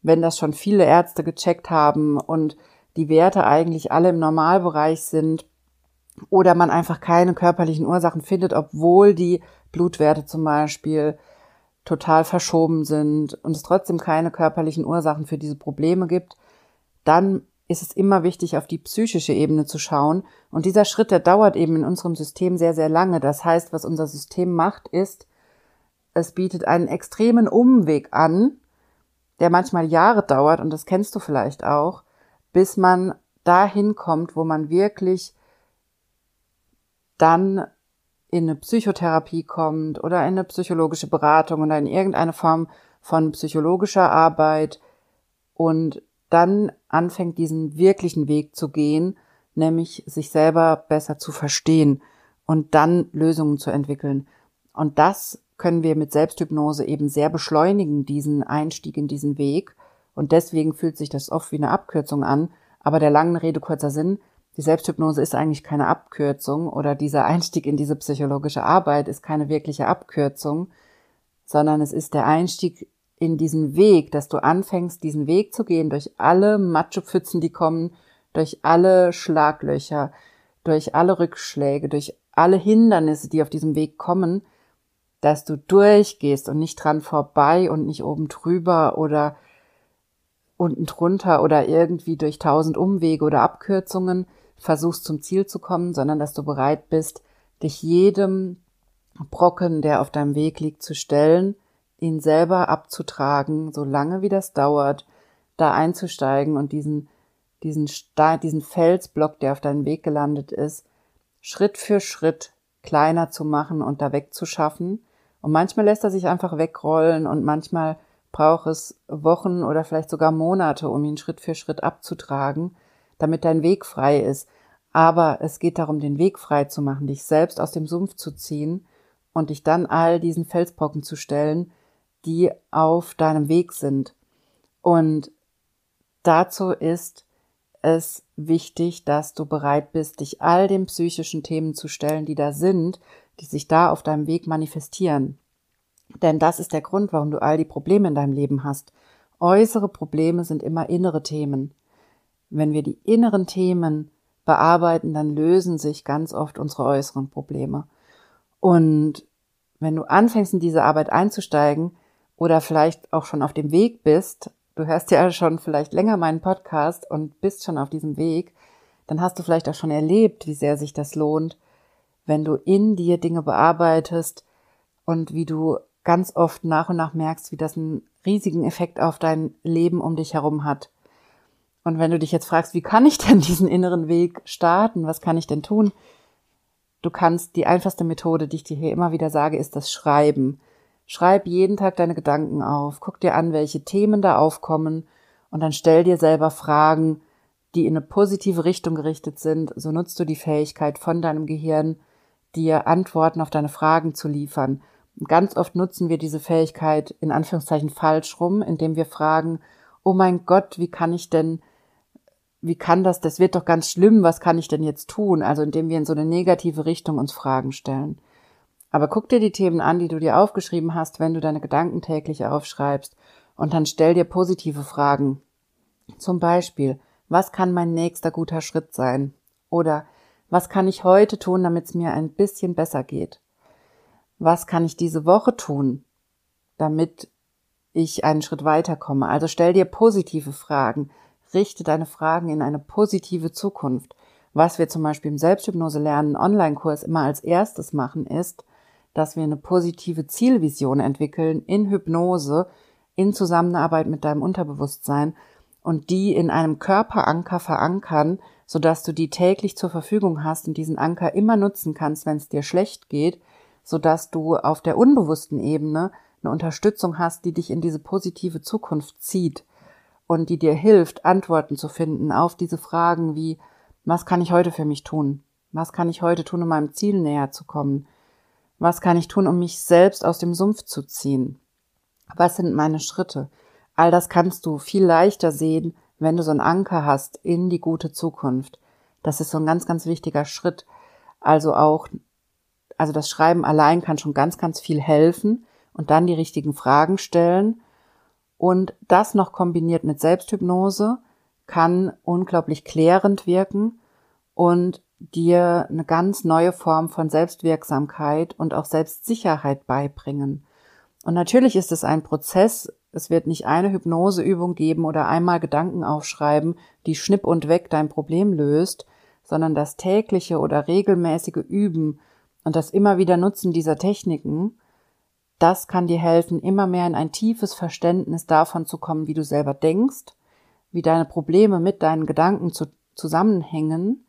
Wenn 0.03 0.23
das 0.23 0.39
schon 0.39 0.53
viele 0.53 0.85
Ärzte 0.85 1.25
gecheckt 1.25 1.71
haben 1.71 2.19
und 2.19 2.57
die 2.97 3.09
Werte 3.09 3.45
eigentlich 3.47 3.93
alle 3.93 4.09
im 4.09 4.19
Normalbereich 4.19 5.03
sind 5.03 5.47
oder 6.31 6.55
man 6.55 6.71
einfach 6.71 7.01
keine 7.01 7.35
körperlichen 7.35 7.87
Ursachen 7.87 8.23
findet, 8.23 8.53
obwohl 8.53 9.15
die 9.15 9.41
Blutwerte 9.71 10.25
zum 10.25 10.45
Beispiel 10.45 11.19
total 11.85 12.25
verschoben 12.25 12.85
sind 12.85 13.35
und 13.43 13.57
es 13.57 13.63
trotzdem 13.63 13.99
keine 13.99 14.31
körperlichen 14.31 14.85
Ursachen 14.85 15.27
für 15.27 15.39
diese 15.39 15.57
Probleme 15.57 16.07
gibt, 16.07 16.37
dann 17.05 17.43
ist 17.69 17.83
es 17.83 17.93
immer 17.93 18.23
wichtig, 18.23 18.57
auf 18.57 18.67
die 18.67 18.79
psychische 18.79 19.35
Ebene 19.35 19.67
zu 19.67 19.79
schauen. 19.79 20.25
Und 20.51 20.65
dieser 20.65 20.87
Schritt, 20.87 21.11
der 21.11 21.21
dauert 21.21 21.55
eben 21.55 21.77
in 21.77 21.85
unserem 21.85 22.17
System 22.17 22.57
sehr, 22.57 22.73
sehr 22.73 22.89
lange. 22.89 23.21
Das 23.21 23.45
heißt, 23.45 23.73
was 23.75 23.85
unser 23.85 24.07
System 24.07 24.55
macht, 24.55 24.89
ist, 24.89 25.27
es 26.15 26.33
bietet 26.33 26.67
einen 26.67 26.89
extremen 26.89 27.47
Umweg 27.47 28.09
an, 28.11 28.57
der 29.39 29.51
manchmal 29.51 29.87
Jahre 29.87 30.23
dauert, 30.25 30.61
und 30.61 30.71
das 30.71 30.87
kennst 30.87 31.15
du 31.15 31.21
vielleicht 31.21 31.63
auch, 31.63 32.03
bis 32.53 32.77
man 32.77 33.15
dahin 33.45 33.95
kommt, 33.95 34.35
wo 34.35 34.45
man 34.45 34.69
wirklich 34.69 35.35
dann 37.19 37.67
in 38.31 38.45
eine 38.45 38.57
Psychotherapie 38.57 39.45
kommt 39.45 40.03
oder 40.03 40.21
in 40.23 40.35
eine 40.35 40.45
psychologische 40.45 41.09
Beratung 41.09 41.63
oder 41.63 41.79
in 41.79 41.87
irgendeine 41.87 42.33
Form 42.33 42.69
von 43.01 43.33
psychologischer 43.33 44.11
Arbeit 44.11 44.81
und 45.55 46.03
dann 46.31 46.73
anfängt, 46.89 47.39
diesen 47.39 47.77
wirklichen 47.77 48.29
Weg 48.29 48.55
zu 48.55 48.69
gehen, 48.69 49.17
nämlich 49.55 50.05
sich 50.07 50.31
selber 50.31 50.85
besser 50.89 51.19
zu 51.19 51.33
verstehen 51.33 52.03
und 52.47 52.75
dann 52.75 53.09
Lösungen 53.13 53.59
zu 53.59 53.71
entwickeln. 53.71 54.27
Und 54.73 54.99
das 54.99 55.43
können 55.57 55.83
wir 55.83 55.97
mit 55.97 56.13
Selbsthypnose 56.13 56.85
eben 56.85 57.09
sehr 57.09 57.29
beschleunigen, 57.31 58.07
diesen 58.07 58.43
Einstieg 58.43 58.97
in 58.97 59.09
diesen 59.09 59.37
Weg. 59.39 59.75
Und 60.15 60.33
deswegen 60.33 60.73
fühlt 60.73 60.97
sich 60.97 61.09
das 61.09 61.31
oft 61.31 61.53
wie 61.53 61.57
eine 61.57 61.71
Abkürzung 61.71 62.25
an. 62.25 62.51
Aber 62.81 63.01
der 63.01 63.11
langen 63.11 63.37
Rede 63.37 63.61
kurzer 63.61 63.91
Sinn, 63.91 64.19
die 64.57 64.63
Selbsthypnose 64.63 65.23
ist 65.23 65.35
eigentlich 65.35 65.63
keine 65.63 65.87
Abkürzung 65.87 66.69
oder 66.69 66.95
dieser 66.95 67.25
Einstieg 67.25 67.67
in 67.67 67.77
diese 67.77 67.97
psychologische 67.97 68.65
Arbeit 68.65 69.07
ist 69.09 69.23
keine 69.23 69.49
wirkliche 69.49 69.87
Abkürzung, 69.87 70.71
sondern 71.45 71.81
es 71.81 71.93
ist 71.93 72.15
der 72.15 72.27
Einstieg 72.27 72.89
in 73.21 73.37
diesen 73.37 73.77
Weg, 73.77 74.13
dass 74.13 74.29
du 74.29 74.39
anfängst, 74.39 75.03
diesen 75.03 75.27
Weg 75.27 75.55
zu 75.55 75.65
gehen 75.65 75.91
durch 75.91 76.13
alle 76.19 76.59
Matschepfützen, 76.59 77.41
die 77.41 77.51
kommen, 77.51 77.93
durch 78.33 78.61
alle 78.63 79.13
Schlaglöcher, 79.13 80.13
durch 80.65 80.95
alle 80.95 81.19
Rückschläge, 81.19 81.89
durch 81.89 82.15
alle 82.33 82.57
Hindernisse, 82.57 83.29
die 83.29 83.43
auf 83.43 83.51
diesem 83.51 83.75
Weg 83.75 83.99
kommen, 83.99 84.43
dass 85.21 85.45
du 85.45 85.57
durchgehst 85.57 86.49
und 86.49 86.59
nicht 86.59 86.77
dran 86.77 87.01
vorbei 87.01 87.71
und 87.71 87.87
nicht 87.87 88.05
oben 88.05 88.29
drüber 88.29 88.99
oder 88.99 89.37
unten 90.57 90.87
drunter 90.87 91.43
oder 91.43 91.69
irgendwie 91.69 92.17
durch 92.17 92.39
tausend 92.39 92.77
Umwege 92.77 93.25
oder 93.25 93.43
Abkürzungen 93.43 94.27
versuchst 94.57 95.05
zum 95.05 95.23
Ziel 95.23 95.47
zu 95.47 95.59
kommen, 95.59 95.95
sondern 95.95 96.19
dass 96.19 96.35
du 96.35 96.43
bereit 96.43 96.89
bist, 96.89 97.23
dich 97.63 97.83
jedem 97.83 98.59
Brocken, 99.31 99.83
der 99.83 100.01
auf 100.01 100.11
deinem 100.11 100.35
Weg 100.35 100.61
liegt, 100.61 100.83
zu 100.83 100.95
stellen, 100.95 101.57
ihn 101.99 102.21
selber 102.21 102.69
abzutragen, 102.69 103.73
solange 103.73 104.23
wie 104.23 104.29
das 104.29 104.53
dauert, 104.53 105.07
da 105.57 105.73
einzusteigen 105.73 106.57
und 106.57 106.73
diesen, 106.73 107.09
diesen, 107.63 107.91
diesen 108.43 108.63
Felsblock, 108.63 109.41
der 109.41 109.53
auf 109.53 109.61
deinem 109.61 109.85
Weg 109.85 110.03
gelandet 110.03 110.53
ist, 110.53 110.87
Schritt 111.41 111.79
für 111.79 112.01
Schritt 112.01 112.53
kleiner 112.83 113.31
zu 113.31 113.45
machen 113.45 113.83
und 113.83 114.01
da 114.01 114.13
wegzuschaffen. 114.13 115.05
Und 115.41 115.53
manchmal 115.53 115.87
lässt 115.87 116.05
er 116.05 116.11
sich 116.11 116.27
einfach 116.27 116.57
wegrollen 116.57 117.27
und 117.27 117.45
manchmal 117.45 117.99
braucht 118.33 118.67
es 118.67 119.01
Wochen 119.09 119.63
oder 119.63 119.85
vielleicht 119.85 120.11
sogar 120.11 120.33
Monate, 120.33 120.89
um 120.89 121.05
ihn 121.05 121.17
Schritt 121.17 121.41
für 121.41 121.55
Schritt 121.55 121.83
abzutragen, 121.83 122.77
damit 123.19 123.45
dein 123.45 123.63
Weg 123.63 123.85
frei 123.85 124.21
ist. 124.21 124.49
Aber 124.93 125.39
es 125.41 125.59
geht 125.59 125.79
darum, 125.79 126.01
den 126.01 126.19
Weg 126.19 126.39
frei 126.39 126.65
zu 126.65 126.83
machen, 126.83 127.07
dich 127.07 127.25
selbst 127.25 127.61
aus 127.61 127.73
dem 127.73 127.87
Sumpf 127.87 128.15
zu 128.15 128.33
ziehen 128.33 128.87
und 129.33 129.51
dich 129.51 129.63
dann 129.63 129.87
all 129.87 130.21
diesen 130.21 130.45
Felsbrocken 130.45 131.03
zu 131.03 131.17
stellen, 131.17 131.73
die 132.25 132.51
auf 132.71 133.15
deinem 133.15 133.49
Weg 133.49 133.73
sind. 133.73 134.15
Und 134.83 135.31
dazu 136.23 136.71
ist 136.71 137.25
es 137.83 138.23
wichtig, 138.37 139.05
dass 139.05 139.35
du 139.35 139.47
bereit 139.47 139.93
bist, 139.93 140.21
dich 140.21 140.41
all 140.43 140.69
den 140.69 140.87
psychischen 140.87 141.43
Themen 141.43 141.75
zu 141.75 141.89
stellen, 141.89 142.27
die 142.27 142.35
da 142.35 142.53
sind, 142.53 143.01
die 143.41 143.45
sich 143.45 143.69
da 143.69 143.91
auf 143.91 144.03
deinem 144.03 144.27
Weg 144.27 144.47
manifestieren. 144.47 145.39
Denn 146.23 146.39
das 146.39 146.59
ist 146.59 146.73
der 146.73 146.81
Grund, 146.81 147.13
warum 147.13 147.31
du 147.31 147.41
all 147.41 147.59
die 147.59 147.65
Probleme 147.65 148.09
in 148.09 148.15
deinem 148.15 148.33
Leben 148.33 148.65
hast. 148.65 148.93
Äußere 149.41 149.89
Probleme 149.89 150.45
sind 150.45 150.63
immer 150.63 150.89
innere 150.89 151.23
Themen. 151.23 151.73
Wenn 152.51 152.73
wir 152.73 152.83
die 152.83 152.99
inneren 153.05 153.47
Themen 153.47 154.11
bearbeiten, 154.45 155.13
dann 155.13 155.37
lösen 155.37 155.79
sich 155.79 156.05
ganz 156.05 156.33
oft 156.33 156.59
unsere 156.59 156.85
äußeren 156.85 157.29
Probleme. 157.29 157.87
Und 158.61 159.25
wenn 159.79 159.95
du 159.95 160.05
anfängst, 160.05 160.55
in 160.55 160.61
diese 160.61 160.83
Arbeit 160.83 161.13
einzusteigen 161.13 161.93
oder 162.39 162.61
vielleicht 162.61 163.13
auch 163.13 163.27
schon 163.27 163.43
auf 163.43 163.53
dem 163.53 163.71
Weg 163.71 164.03
bist, 164.03 164.51
du 164.77 164.87
hörst 164.87 165.11
ja 165.11 165.31
schon 165.31 165.59
vielleicht 165.59 165.93
länger 165.93 166.17
meinen 166.17 166.41
Podcast 166.41 167.11
und 167.11 167.41
bist 167.41 167.65
schon 167.65 167.77
auf 167.77 167.91
diesem 167.91 168.17
Weg, 168.17 168.55
dann 169.07 169.21
hast 169.21 169.39
du 169.39 169.43
vielleicht 169.43 169.69
auch 169.69 169.75
schon 169.75 169.91
erlebt, 169.91 170.47
wie 170.47 170.55
sehr 170.55 170.77
sich 170.77 170.93
das 170.93 171.15
lohnt, 171.15 171.59
wenn 172.27 172.45
du 172.45 172.55
in 172.55 172.95
dir 172.95 173.19
Dinge 173.19 173.43
bearbeitest 173.43 174.45
und 175.05 175.33
wie 175.33 175.47
du 175.47 175.79
ganz 176.05 176.37
oft 176.37 176.65
nach 176.65 176.89
und 176.89 176.97
nach 176.97 177.13
merkst, 177.13 177.51
wie 177.53 177.57
das 177.57 177.77
einen 177.77 178.03
riesigen 178.25 178.65
Effekt 178.65 179.01
auf 179.01 179.19
dein 179.19 179.55
Leben 179.63 180.01
um 180.01 180.17
dich 180.17 180.35
herum 180.35 180.65
hat. 180.65 180.91
Und 181.85 181.99
wenn 181.99 182.11
du 182.11 182.19
dich 182.19 182.33
jetzt 182.33 182.47
fragst, 182.47 182.75
wie 182.75 182.83
kann 182.83 183.07
ich 183.07 183.19
denn 183.19 183.41
diesen 183.41 183.67
inneren 183.67 184.09
Weg 184.09 184.43
starten? 184.45 185.07
Was 185.07 185.21
kann 185.21 185.39
ich 185.39 185.47
denn 185.47 185.63
tun? 185.63 185.93
Du 187.03 187.11
kannst, 187.11 187.57
die 187.57 187.67
einfachste 187.67 188.05
Methode, 188.05 188.49
die 188.49 188.57
ich 188.57 188.65
dir 188.65 188.77
hier 188.77 188.93
immer 188.93 189.13
wieder 189.13 189.31
sage, 189.31 189.57
ist 189.57 189.77
das 189.77 189.91
Schreiben. 189.91 190.61
Schreib 191.11 191.47
jeden 191.47 191.79
Tag 191.79 191.97
deine 191.97 192.15
Gedanken 192.15 192.63
auf, 192.63 193.01
guck 193.01 193.19
dir 193.19 193.35
an, 193.35 193.55
welche 193.55 193.83
Themen 193.83 194.21
da 194.21 194.37
aufkommen 194.37 195.09
und 195.51 195.61
dann 195.61 195.73
stell 195.73 196.05
dir 196.05 196.19
selber 196.19 196.51
Fragen, 196.51 197.23
die 197.75 197.87
in 197.87 197.97
eine 197.97 198.05
positive 198.05 198.67
Richtung 198.67 198.95
gerichtet 198.95 199.39
sind. 199.39 199.73
So 199.75 199.91
nutzt 199.91 200.21
du 200.21 200.27
die 200.27 200.37
Fähigkeit 200.37 200.99
von 200.99 201.23
deinem 201.23 201.47
Gehirn, 201.47 201.97
dir 202.55 202.87
Antworten 202.87 203.41
auf 203.41 203.49
deine 203.49 203.71
Fragen 203.71 204.15
zu 204.15 204.29
liefern. 204.29 204.83
Und 205.19 205.31
ganz 205.31 205.57
oft 205.57 205.75
nutzen 205.75 206.11
wir 206.11 206.19
diese 206.19 206.41
Fähigkeit 206.41 207.17
in 207.21 207.33
Anführungszeichen 207.33 207.89
falsch 207.89 208.39
rum, 208.39 208.61
indem 208.61 208.95
wir 208.95 209.07
fragen, 209.07 209.61
oh 210.05 210.13
mein 210.13 210.45
Gott, 210.45 210.79
wie 210.79 210.91
kann 210.91 211.15
ich 211.15 211.31
denn, 211.31 211.63
wie 212.61 212.77
kann 212.77 213.03
das, 213.03 213.23
das 213.23 213.39
wird 213.39 213.55
doch 213.55 213.65
ganz 213.65 213.91
schlimm, 213.91 214.23
was 214.23 214.41
kann 214.41 214.59
ich 214.59 214.69
denn 214.69 214.83
jetzt 214.83 215.09
tun? 215.09 215.43
Also 215.43 215.63
indem 215.63 215.89
wir 215.89 215.97
in 215.97 216.05
so 216.05 216.13
eine 216.13 216.27
negative 216.27 216.85
Richtung 216.85 217.17
uns 217.17 217.33
Fragen 217.33 217.73
stellen. 217.73 218.19
Aber 218.91 219.09
guck 219.09 219.29
dir 219.29 219.41
die 219.41 219.53
Themen 219.53 219.81
an, 219.81 219.99
die 219.99 220.09
du 220.09 220.19
dir 220.19 220.39
aufgeschrieben 220.39 220.95
hast, 220.95 221.21
wenn 221.21 221.35
du 221.35 221.41
deine 221.41 221.61
Gedanken 221.61 222.01
täglich 222.03 222.45
aufschreibst, 222.47 223.17
und 223.57 223.75
dann 223.75 223.87
stell 223.87 224.15
dir 224.15 224.25
positive 224.25 224.85
Fragen. 224.85 225.43
Zum 226.17 226.39
Beispiel, 226.39 226.99
was 227.29 227.53
kann 227.53 227.73
mein 227.73 227.93
nächster 227.93 228.31
guter 228.31 228.61
Schritt 228.61 228.95
sein? 228.95 229.35
Oder 229.69 230.07
was 230.49 230.69
kann 230.69 230.89
ich 230.89 231.05
heute 231.05 231.39
tun, 231.39 231.63
damit 231.63 231.87
es 231.87 231.95
mir 231.95 232.13
ein 232.13 232.31
bisschen 232.31 232.75
besser 232.75 233.03
geht? 233.03 233.41
Was 234.39 234.67
kann 234.67 234.85
ich 234.85 234.97
diese 234.97 235.25
Woche 235.25 235.57
tun, 235.57 236.05
damit 236.79 237.29
ich 237.93 238.25
einen 238.25 238.41
Schritt 238.41 238.65
weiterkomme? 238.65 239.29
Also 239.29 239.49
stell 239.49 239.73
dir 239.73 239.85
positive 239.85 240.53
Fragen, 240.53 241.11
richte 241.53 241.83
deine 241.83 242.07
Fragen 242.07 242.49
in 242.49 242.63
eine 242.63 242.79
positive 242.79 243.53
Zukunft. 243.53 244.15
Was 244.55 244.79
wir 244.79 244.89
zum 244.89 245.03
Beispiel 245.03 245.33
im 245.33 245.39
Selbsthypnose 245.39 245.99
lernen 245.99 246.37
Online-Kurs 246.37 247.03
immer 247.03 247.23
als 247.23 247.41
erstes 247.41 247.93
machen, 247.93 248.27
ist, 248.27 248.65
dass 249.19 249.37
wir 249.37 249.43
eine 249.43 249.57
positive 249.57 250.27
Zielvision 250.27 251.01
entwickeln 251.01 251.63
in 251.67 251.91
Hypnose, 251.91 252.69
in 253.17 253.33
Zusammenarbeit 253.33 254.07
mit 254.07 254.25
deinem 254.25 254.43
Unterbewusstsein 254.43 255.35
und 255.83 256.11
die 256.11 256.35
in 256.35 256.51
einem 256.51 256.79
Körperanker 256.79 257.59
verankern, 257.59 258.39
sodass 258.67 259.03
du 259.03 259.13
die 259.13 259.31
täglich 259.31 259.77
zur 259.77 259.91
Verfügung 259.91 260.45
hast 260.45 260.69
und 260.69 260.77
diesen 260.77 260.99
Anker 260.99 261.35
immer 261.35 261.57
nutzen 261.57 261.95
kannst, 261.95 262.27
wenn 262.27 262.37
es 262.37 262.49
dir 262.49 262.63
schlecht 262.63 263.09
geht, 263.09 263.41
sodass 263.83 264.31
du 264.31 264.57
auf 264.57 264.83
der 264.83 264.97
unbewussten 264.97 265.59
Ebene 265.59 266.13
eine 266.43 266.53
Unterstützung 266.53 267.19
hast, 267.19 267.45
die 267.45 267.53
dich 267.53 267.71
in 267.71 267.81
diese 267.81 267.99
positive 267.99 268.61
Zukunft 268.61 269.21
zieht 269.23 269.65
und 270.27 270.51
die 270.51 270.59
dir 270.59 270.75
hilft, 270.75 271.25
Antworten 271.25 271.77
zu 271.77 271.89
finden 271.89 272.31
auf 272.31 272.55
diese 272.55 272.79
Fragen 272.79 273.35
wie, 273.35 273.59
was 274.05 274.27
kann 274.27 274.41
ich 274.41 274.53
heute 274.53 274.71
für 274.71 274.85
mich 274.85 275.03
tun? 275.03 275.43
Was 275.73 275.93
kann 275.93 276.09
ich 276.09 276.23
heute 276.23 276.45
tun, 276.45 276.63
um 276.63 276.69
meinem 276.69 276.93
Ziel 276.93 277.21
näher 277.21 277.51
zu 277.51 277.65
kommen? 277.65 278.07
Was 278.79 279.01
kann 279.01 279.17
ich 279.17 279.29
tun, 279.29 279.47
um 279.47 279.59
mich 279.59 279.81
selbst 279.81 280.25
aus 280.25 280.39
dem 280.39 280.55
Sumpf 280.55 280.85
zu 280.85 281.03
ziehen? 281.03 281.59
Was 282.37 282.57
sind 282.57 282.75
meine 282.75 283.01
Schritte? 283.01 283.49
All 283.97 284.11
das 284.11 284.29
kannst 284.29 284.67
du 284.67 284.79
viel 284.79 285.05
leichter 285.05 285.51
sehen, 285.51 285.97
wenn 286.19 286.37
du 286.37 286.43
so 286.43 286.51
einen 286.51 286.61
Anker 286.61 287.05
hast 287.05 287.41
in 287.43 287.71
die 287.71 287.81
gute 287.81 288.13
Zukunft. 288.13 288.79
Das 289.23 289.41
ist 289.41 289.51
so 289.51 289.59
ein 289.59 289.67
ganz, 289.67 289.87
ganz 289.87 290.07
wichtiger 290.07 290.45
Schritt. 290.45 290.87
Also 291.41 291.75
auch, 291.75 292.09
also 292.97 293.13
das 293.13 293.29
Schreiben 293.29 293.65
allein 293.65 294.03
kann 294.03 294.19
schon 294.19 294.35
ganz, 294.35 294.59
ganz 294.59 294.81
viel 294.81 295.01
helfen 295.01 295.67
und 295.93 296.11
dann 296.11 296.27
die 296.27 296.35
richtigen 296.35 296.75
Fragen 296.75 297.19
stellen. 297.19 297.81
Und 298.57 298.95
das 299.07 299.35
noch 299.35 299.53
kombiniert 299.53 300.05
mit 300.05 300.21
Selbsthypnose 300.21 301.19
kann 301.67 302.13
unglaublich 302.23 302.85
klärend 302.85 303.47
wirken 303.47 304.01
und 304.55 305.03
dir 305.21 305.87
eine 305.89 306.05
ganz 306.05 306.45
neue 306.45 306.73
Form 306.73 307.09
von 307.09 307.29
Selbstwirksamkeit 307.29 308.55
und 308.59 308.75
auch 308.75 308.85
Selbstsicherheit 308.85 309.87
beibringen. 309.87 310.65
Und 311.25 311.35
natürlich 311.35 311.77
ist 311.77 311.93
es 311.93 312.05
ein 312.05 312.23
Prozess. 312.23 312.93
Es 313.13 313.29
wird 313.31 313.47
nicht 313.47 313.67
eine 313.67 313.91
Hypnoseübung 313.91 314.75
geben 314.75 315.05
oder 315.05 315.27
einmal 315.27 315.61
Gedanken 315.61 316.05
aufschreiben, 316.05 316.77
die 317.07 317.15
schnipp 317.15 317.45
und 317.45 317.69
weg 317.69 317.91
dein 317.91 318.09
Problem 318.09 318.53
löst, 318.53 319.07
sondern 319.43 319.75
das 319.75 319.97
tägliche 319.97 320.59
oder 320.59 320.87
regelmäßige 320.87 321.65
Üben 321.69 322.21
und 322.65 322.77
das 322.77 322.91
immer 322.91 323.19
wieder 323.19 323.37
Nutzen 323.37 323.73
dieser 323.73 323.97
Techniken, 323.97 324.79
das 325.59 325.89
kann 325.89 326.07
dir 326.07 326.19
helfen, 326.19 326.61
immer 326.61 326.87
mehr 326.87 327.07
in 327.07 327.15
ein 327.15 327.33
tiefes 327.33 327.75
Verständnis 327.75 328.47
davon 328.47 328.87
zu 328.87 328.99
kommen, 328.99 329.27
wie 329.27 329.35
du 329.35 329.43
selber 329.43 329.75
denkst, 329.75 330.37
wie 330.93 331.03
deine 331.03 331.25
Probleme 331.25 331.81
mit 331.81 332.03
deinen 332.03 332.27
Gedanken 332.27 332.73
zu, 332.73 332.87
zusammenhängen 333.15 334.25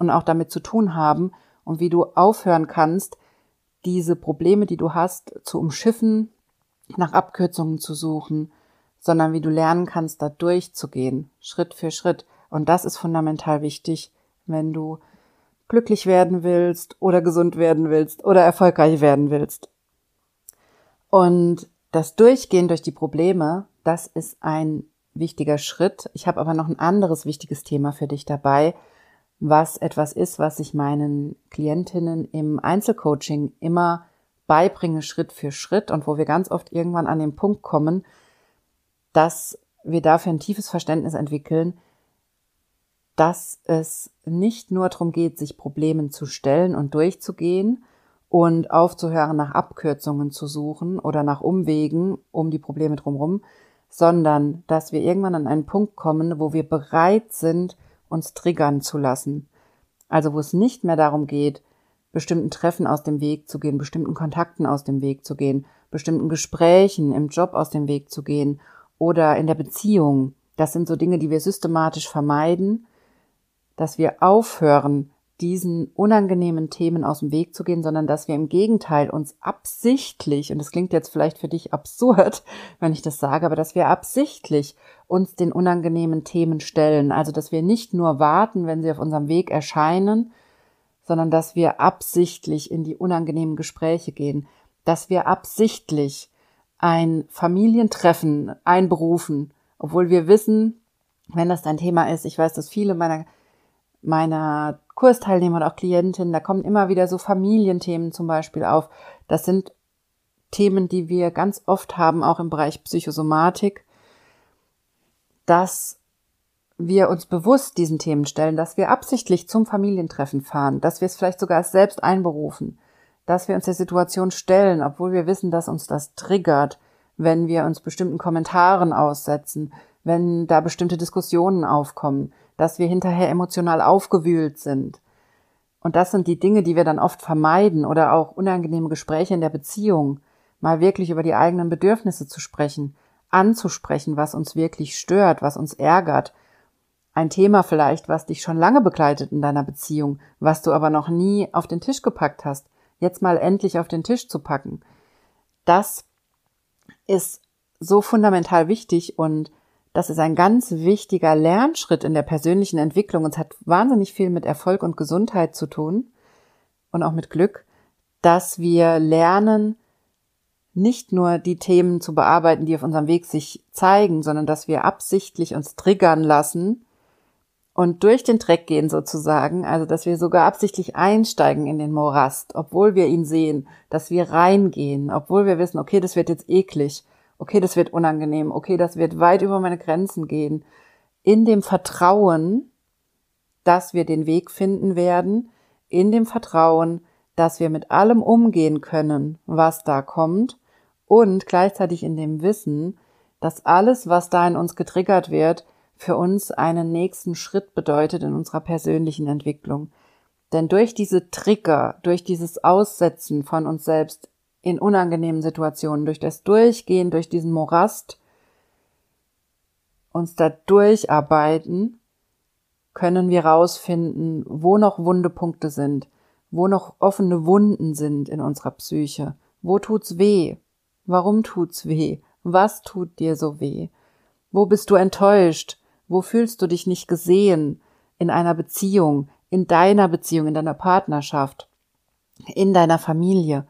und 0.00 0.10
auch 0.10 0.24
damit 0.24 0.50
zu 0.50 0.58
tun 0.58 0.96
haben 0.96 1.30
und 1.62 1.78
wie 1.78 1.90
du 1.90 2.04
aufhören 2.04 2.66
kannst, 2.66 3.16
diese 3.84 4.16
Probleme, 4.16 4.66
die 4.66 4.76
du 4.76 4.94
hast, 4.94 5.32
zu 5.44 5.60
umschiffen, 5.60 6.32
nach 6.96 7.12
Abkürzungen 7.12 7.78
zu 7.78 7.94
suchen, 7.94 8.50
sondern 8.98 9.32
wie 9.32 9.40
du 9.40 9.50
lernen 9.50 9.86
kannst, 9.86 10.20
da 10.20 10.28
durchzugehen, 10.28 11.30
Schritt 11.40 11.74
für 11.74 11.90
Schritt. 11.90 12.26
Und 12.48 12.68
das 12.68 12.84
ist 12.84 12.96
fundamental 12.96 13.62
wichtig, 13.62 14.12
wenn 14.46 14.72
du 14.72 14.98
glücklich 15.68 16.06
werden 16.06 16.42
willst 16.42 16.96
oder 16.98 17.22
gesund 17.22 17.56
werden 17.56 17.90
willst 17.90 18.24
oder 18.24 18.42
erfolgreich 18.42 19.00
werden 19.00 19.30
willst. 19.30 19.68
Und 21.10 21.68
das 21.92 22.16
Durchgehen 22.16 22.68
durch 22.68 22.82
die 22.82 22.92
Probleme, 22.92 23.66
das 23.84 24.06
ist 24.06 24.36
ein 24.40 24.84
wichtiger 25.14 25.58
Schritt. 25.58 26.10
Ich 26.14 26.26
habe 26.26 26.40
aber 26.40 26.54
noch 26.54 26.68
ein 26.68 26.78
anderes 26.78 27.24
wichtiges 27.26 27.62
Thema 27.62 27.92
für 27.92 28.06
dich 28.06 28.24
dabei, 28.24 28.74
was 29.40 29.78
etwas 29.78 30.12
ist, 30.12 30.38
was 30.38 30.60
ich 30.60 30.74
meinen 30.74 31.34
Klientinnen 31.48 32.26
im 32.26 32.60
Einzelcoaching 32.60 33.52
immer 33.58 34.04
beibringe, 34.46 35.02
Schritt 35.02 35.32
für 35.32 35.50
Schritt 35.50 35.90
und 35.90 36.06
wo 36.06 36.18
wir 36.18 36.26
ganz 36.26 36.50
oft 36.50 36.72
irgendwann 36.72 37.06
an 37.06 37.18
den 37.18 37.36
Punkt 37.36 37.62
kommen, 37.62 38.04
dass 39.12 39.58
wir 39.82 40.02
dafür 40.02 40.32
ein 40.32 40.40
tiefes 40.40 40.68
Verständnis 40.68 41.14
entwickeln, 41.14 41.78
dass 43.16 43.60
es 43.64 44.10
nicht 44.24 44.70
nur 44.70 44.88
darum 44.88 45.12
geht, 45.12 45.38
sich 45.38 45.56
Problemen 45.56 46.10
zu 46.10 46.26
stellen 46.26 46.74
und 46.74 46.94
durchzugehen 46.94 47.82
und 48.28 48.70
aufzuhören, 48.70 49.36
nach 49.36 49.52
Abkürzungen 49.52 50.30
zu 50.30 50.46
suchen 50.46 50.98
oder 50.98 51.22
nach 51.22 51.40
Umwegen 51.40 52.18
um 52.30 52.50
die 52.50 52.58
Probleme 52.58 52.96
drumherum, 52.96 53.42
sondern 53.88 54.64
dass 54.66 54.92
wir 54.92 55.00
irgendwann 55.00 55.34
an 55.34 55.46
einen 55.46 55.66
Punkt 55.66 55.96
kommen, 55.96 56.38
wo 56.38 56.52
wir 56.52 56.68
bereit 56.68 57.32
sind, 57.32 57.76
uns 58.10 58.34
triggern 58.34 58.80
zu 58.80 58.98
lassen. 58.98 59.48
Also 60.08 60.32
wo 60.32 60.38
es 60.38 60.52
nicht 60.52 60.84
mehr 60.84 60.96
darum 60.96 61.26
geht, 61.26 61.62
bestimmten 62.12 62.50
Treffen 62.50 62.86
aus 62.86 63.02
dem 63.02 63.20
Weg 63.20 63.48
zu 63.48 63.58
gehen, 63.58 63.78
bestimmten 63.78 64.14
Kontakten 64.14 64.66
aus 64.66 64.84
dem 64.84 65.00
Weg 65.00 65.24
zu 65.24 65.36
gehen, 65.36 65.66
bestimmten 65.90 66.28
Gesprächen 66.28 67.12
im 67.12 67.28
Job 67.28 67.54
aus 67.54 67.70
dem 67.70 67.88
Weg 67.88 68.10
zu 68.10 68.22
gehen 68.22 68.60
oder 68.98 69.36
in 69.36 69.46
der 69.46 69.54
Beziehung. 69.54 70.34
Das 70.56 70.72
sind 70.72 70.88
so 70.88 70.96
Dinge, 70.96 71.18
die 71.18 71.30
wir 71.30 71.40
systematisch 71.40 72.08
vermeiden, 72.08 72.86
dass 73.76 73.98
wir 73.98 74.22
aufhören, 74.22 75.10
diesen 75.40 75.90
unangenehmen 75.94 76.70
Themen 76.70 77.04
aus 77.04 77.20
dem 77.20 77.32
Weg 77.32 77.54
zu 77.54 77.64
gehen, 77.64 77.82
sondern 77.82 78.06
dass 78.06 78.28
wir 78.28 78.34
im 78.34 78.48
Gegenteil 78.48 79.10
uns 79.10 79.36
absichtlich, 79.40 80.52
und 80.52 80.58
das 80.58 80.70
klingt 80.70 80.92
jetzt 80.92 81.08
vielleicht 81.08 81.38
für 81.38 81.48
dich 81.48 81.72
absurd, 81.72 82.42
wenn 82.80 82.92
ich 82.92 83.02
das 83.02 83.18
sage, 83.18 83.46
aber 83.46 83.56
dass 83.56 83.74
wir 83.74 83.88
absichtlich 83.88 84.76
uns 85.06 85.34
den 85.34 85.52
unangenehmen 85.52 86.24
Themen 86.24 86.60
stellen. 86.60 87.10
Also 87.10 87.32
dass 87.32 87.50
wir 87.50 87.62
nicht 87.62 87.94
nur 87.94 88.18
warten, 88.18 88.66
wenn 88.66 88.82
sie 88.82 88.90
auf 88.90 88.98
unserem 88.98 89.28
Weg 89.28 89.50
erscheinen, 89.50 90.32
sondern 91.02 91.30
dass 91.30 91.56
wir 91.56 91.80
absichtlich 91.80 92.70
in 92.70 92.84
die 92.84 92.96
unangenehmen 92.96 93.56
Gespräche 93.56 94.12
gehen, 94.12 94.46
dass 94.84 95.10
wir 95.10 95.26
absichtlich 95.26 96.30
ein 96.78 97.24
Familientreffen 97.28 98.54
einberufen, 98.64 99.52
obwohl 99.78 100.10
wir 100.10 100.28
wissen, 100.28 100.80
wenn 101.28 101.48
das 101.48 101.62
dein 101.62 101.76
Thema 101.76 102.10
ist, 102.10 102.24
ich 102.24 102.38
weiß, 102.38 102.52
dass 102.54 102.68
viele 102.68 102.94
meiner 102.94 103.24
meiner 104.02 104.80
Kursteilnehmer 104.94 105.56
und 105.56 105.62
auch 105.62 105.76
Klientinnen, 105.76 106.32
da 106.32 106.40
kommen 106.40 106.64
immer 106.64 106.88
wieder 106.88 107.06
so 107.06 107.18
Familienthemen 107.18 108.12
zum 108.12 108.26
Beispiel 108.26 108.64
auf. 108.64 108.88
Das 109.28 109.44
sind 109.44 109.72
Themen, 110.50 110.88
die 110.88 111.08
wir 111.08 111.30
ganz 111.30 111.62
oft 111.66 111.96
haben, 111.96 112.22
auch 112.22 112.40
im 112.40 112.50
Bereich 112.50 112.82
Psychosomatik, 112.82 113.84
dass 115.46 115.98
wir 116.76 117.10
uns 117.10 117.26
bewusst 117.26 117.76
diesen 117.78 117.98
Themen 117.98 118.24
stellen, 118.24 118.56
dass 118.56 118.76
wir 118.76 118.90
absichtlich 118.90 119.48
zum 119.48 119.66
Familientreffen 119.66 120.40
fahren, 120.40 120.80
dass 120.80 121.00
wir 121.00 121.06
es 121.06 121.16
vielleicht 121.16 121.40
sogar 121.40 121.62
selbst 121.62 122.02
einberufen, 122.02 122.78
dass 123.26 123.48
wir 123.48 123.54
uns 123.54 123.66
der 123.66 123.74
Situation 123.74 124.30
stellen, 124.30 124.82
obwohl 124.82 125.12
wir 125.12 125.26
wissen, 125.26 125.50
dass 125.50 125.68
uns 125.68 125.86
das 125.86 126.14
triggert, 126.14 126.78
wenn 127.16 127.48
wir 127.48 127.64
uns 127.64 127.80
bestimmten 127.80 128.18
Kommentaren 128.18 128.92
aussetzen, 128.92 129.72
wenn 130.04 130.46
da 130.46 130.60
bestimmte 130.60 130.96
Diskussionen 130.96 131.64
aufkommen, 131.64 132.32
dass 132.60 132.78
wir 132.78 132.86
hinterher 132.86 133.30
emotional 133.30 133.80
aufgewühlt 133.80 134.58
sind. 134.58 135.00
Und 135.80 135.96
das 135.96 136.10
sind 136.10 136.26
die 136.26 136.38
Dinge, 136.38 136.62
die 136.62 136.76
wir 136.76 136.84
dann 136.84 136.98
oft 136.98 137.22
vermeiden 137.22 137.86
oder 137.86 138.12
auch 138.12 138.32
unangenehme 138.32 138.90
Gespräche 138.90 139.32
in 139.32 139.40
der 139.40 139.48
Beziehung, 139.48 140.20
mal 140.60 140.78
wirklich 140.78 141.08
über 141.08 141.22
die 141.22 141.34
eigenen 141.34 141.70
Bedürfnisse 141.70 142.28
zu 142.28 142.38
sprechen, 142.38 142.94
anzusprechen, 143.30 144.18
was 144.18 144.34
uns 144.34 144.56
wirklich 144.56 144.98
stört, 144.98 145.40
was 145.40 145.56
uns 145.56 145.72
ärgert. 145.72 146.34
Ein 147.14 147.30
Thema 147.30 147.62
vielleicht, 147.62 148.10
was 148.10 148.26
dich 148.26 148.42
schon 148.42 148.58
lange 148.58 148.82
begleitet 148.82 149.32
in 149.32 149.40
deiner 149.40 149.64
Beziehung, 149.64 150.18
was 150.38 150.60
du 150.60 150.72
aber 150.72 150.90
noch 150.90 151.08
nie 151.08 151.48
auf 151.54 151.66
den 151.66 151.80
Tisch 151.80 152.02
gepackt 152.02 152.44
hast, 152.44 152.66
jetzt 152.98 153.22
mal 153.22 153.38
endlich 153.38 153.78
auf 153.78 153.88
den 153.88 154.04
Tisch 154.04 154.28
zu 154.28 154.38
packen. 154.38 154.80
Das 155.64 156.04
ist 157.06 157.40
so 157.78 158.02
fundamental 158.02 158.68
wichtig 158.68 159.18
und 159.18 159.50
das 159.92 160.10
ist 160.10 160.18
ein 160.18 160.34
ganz 160.34 160.70
wichtiger 160.70 161.34
Lernschritt 161.34 162.04
in 162.04 162.14
der 162.14 162.22
persönlichen 162.22 162.78
Entwicklung. 162.78 163.24
Und 163.24 163.34
es 163.34 163.38
hat 163.38 163.56
wahnsinnig 163.60 164.12
viel 164.12 164.30
mit 164.30 164.44
Erfolg 164.44 164.82
und 164.82 164.96
Gesundheit 164.96 165.56
zu 165.56 165.66
tun 165.66 166.12
und 166.92 167.02
auch 167.02 167.12
mit 167.12 167.30
Glück, 167.30 167.64
dass 168.22 168.58
wir 168.58 168.98
lernen, 168.98 169.76
nicht 170.72 171.10
nur 171.12 171.38
die 171.38 171.56
Themen 171.56 172.00
zu 172.00 172.14
bearbeiten, 172.14 172.64
die 172.64 172.76
auf 172.76 172.84
unserem 172.84 173.08
Weg 173.08 173.26
sich 173.26 173.64
zeigen, 173.72 174.22
sondern 174.22 174.46
dass 174.46 174.68
wir 174.68 174.84
absichtlich 174.84 175.54
uns 175.56 175.74
triggern 175.74 176.22
lassen 176.22 176.86
und 177.74 178.04
durch 178.04 178.22
den 178.22 178.38
Dreck 178.38 178.68
gehen 178.68 178.88
sozusagen, 178.88 179.64
also 179.64 179.86
dass 179.86 180.06
wir 180.06 180.16
sogar 180.16 180.46
absichtlich 180.46 180.94
einsteigen 180.94 181.66
in 181.66 181.78
den 181.78 181.92
Morast, 181.92 182.54
obwohl 182.54 182.94
wir 182.94 183.06
ihn 183.06 183.24
sehen, 183.24 183.68
dass 183.88 184.10
wir 184.10 184.30
reingehen, 184.30 185.10
obwohl 185.10 185.44
wir 185.44 185.58
wissen, 185.58 185.78
okay, 185.78 185.98
das 185.98 186.14
wird 186.14 186.28
jetzt 186.28 186.48
eklig, 186.48 187.04
okay, 187.40 187.58
das 187.58 187.74
wird 187.74 187.92
unangenehm, 187.92 188.52
okay, 188.52 188.76
das 188.76 188.96
wird 188.96 189.18
weit 189.18 189.42
über 189.42 189.60
meine 189.60 189.78
Grenzen 189.78 190.28
gehen, 190.28 190.64
in 191.22 191.44
dem 191.44 191.62
Vertrauen, 191.62 192.70
dass 193.64 193.94
wir 193.94 194.04
den 194.04 194.26
Weg 194.26 194.50
finden 194.50 194.94
werden, 194.94 195.50
in 195.88 196.12
dem 196.12 196.26
Vertrauen, 196.26 197.04
dass 197.36 197.58
wir 197.58 197.70
mit 197.70 197.90
allem 197.90 198.22
umgehen 198.22 198.80
können, 198.80 199.38
was 199.46 199.84
da 199.84 200.02
kommt, 200.02 200.58
und 201.06 201.46
gleichzeitig 201.46 202.02
in 202.02 202.16
dem 202.16 202.42
Wissen, 202.42 202.98
dass 203.40 203.64
alles, 203.64 204.06
was 204.06 204.30
da 204.30 204.46
in 204.46 204.56
uns 204.56 204.76
getriggert 204.76 205.30
wird, 205.30 205.66
für 205.96 206.16
uns 206.16 206.50
einen 206.50 206.92
nächsten 206.92 207.34
Schritt 207.34 207.74
bedeutet 207.74 208.22
in 208.22 208.34
unserer 208.34 208.60
persönlichen 208.60 209.26
Entwicklung. 209.26 209.90
Denn 210.52 210.68
durch 210.68 210.94
diese 210.94 211.30
Trigger, 211.30 211.98
durch 212.02 212.22
dieses 212.22 212.62
Aussetzen 212.62 213.44
von 213.44 213.66
uns 213.66 213.84
selbst 213.84 214.29
in 214.62 214.78
unangenehmen 214.78 215.42
Situationen, 215.42 216.04
durch 216.04 216.18
das 216.18 216.42
Durchgehen, 216.42 217.10
durch 217.10 217.28
diesen 217.28 217.52
Morast, 217.52 218.18
uns 220.12 220.34
da 220.34 220.50
durcharbeiten, 220.50 222.00
können 222.94 223.30
wir 223.30 223.44
rausfinden, 223.44 224.44
wo 224.46 224.76
noch 224.76 224.98
Wundepunkte 224.98 225.70
sind, 225.70 226.08
wo 226.50 226.66
noch 226.66 226.94
offene 226.98 227.46
Wunden 227.46 227.94
sind 227.94 228.28
in 228.28 228.40
unserer 228.40 228.72
Psyche. 228.72 229.34
Wo 229.62 229.78
tut's 229.78 230.18
weh? 230.18 230.56
Warum 231.06 231.42
tut's 231.42 231.86
weh? 231.86 232.20
Was 232.42 232.82
tut 232.82 233.18
dir 233.18 233.36
so 233.36 233.60
weh? 233.60 233.88
Wo 234.50 234.66
bist 234.66 234.90
du 234.90 234.96
enttäuscht? 234.96 235.78
Wo 236.08 236.22
fühlst 236.22 236.60
du 236.60 236.66
dich 236.66 236.86
nicht 236.86 237.06
gesehen? 237.06 237.80
In 238.18 238.30
einer 238.30 238.54
Beziehung, 238.54 239.28
in 239.48 239.66
deiner 239.66 240.08
Beziehung, 240.08 240.48
in 240.48 240.54
deiner 240.54 240.74
Partnerschaft, 240.74 241.68
in 242.54 242.74
deiner 242.74 242.98
Familie. 242.98 243.66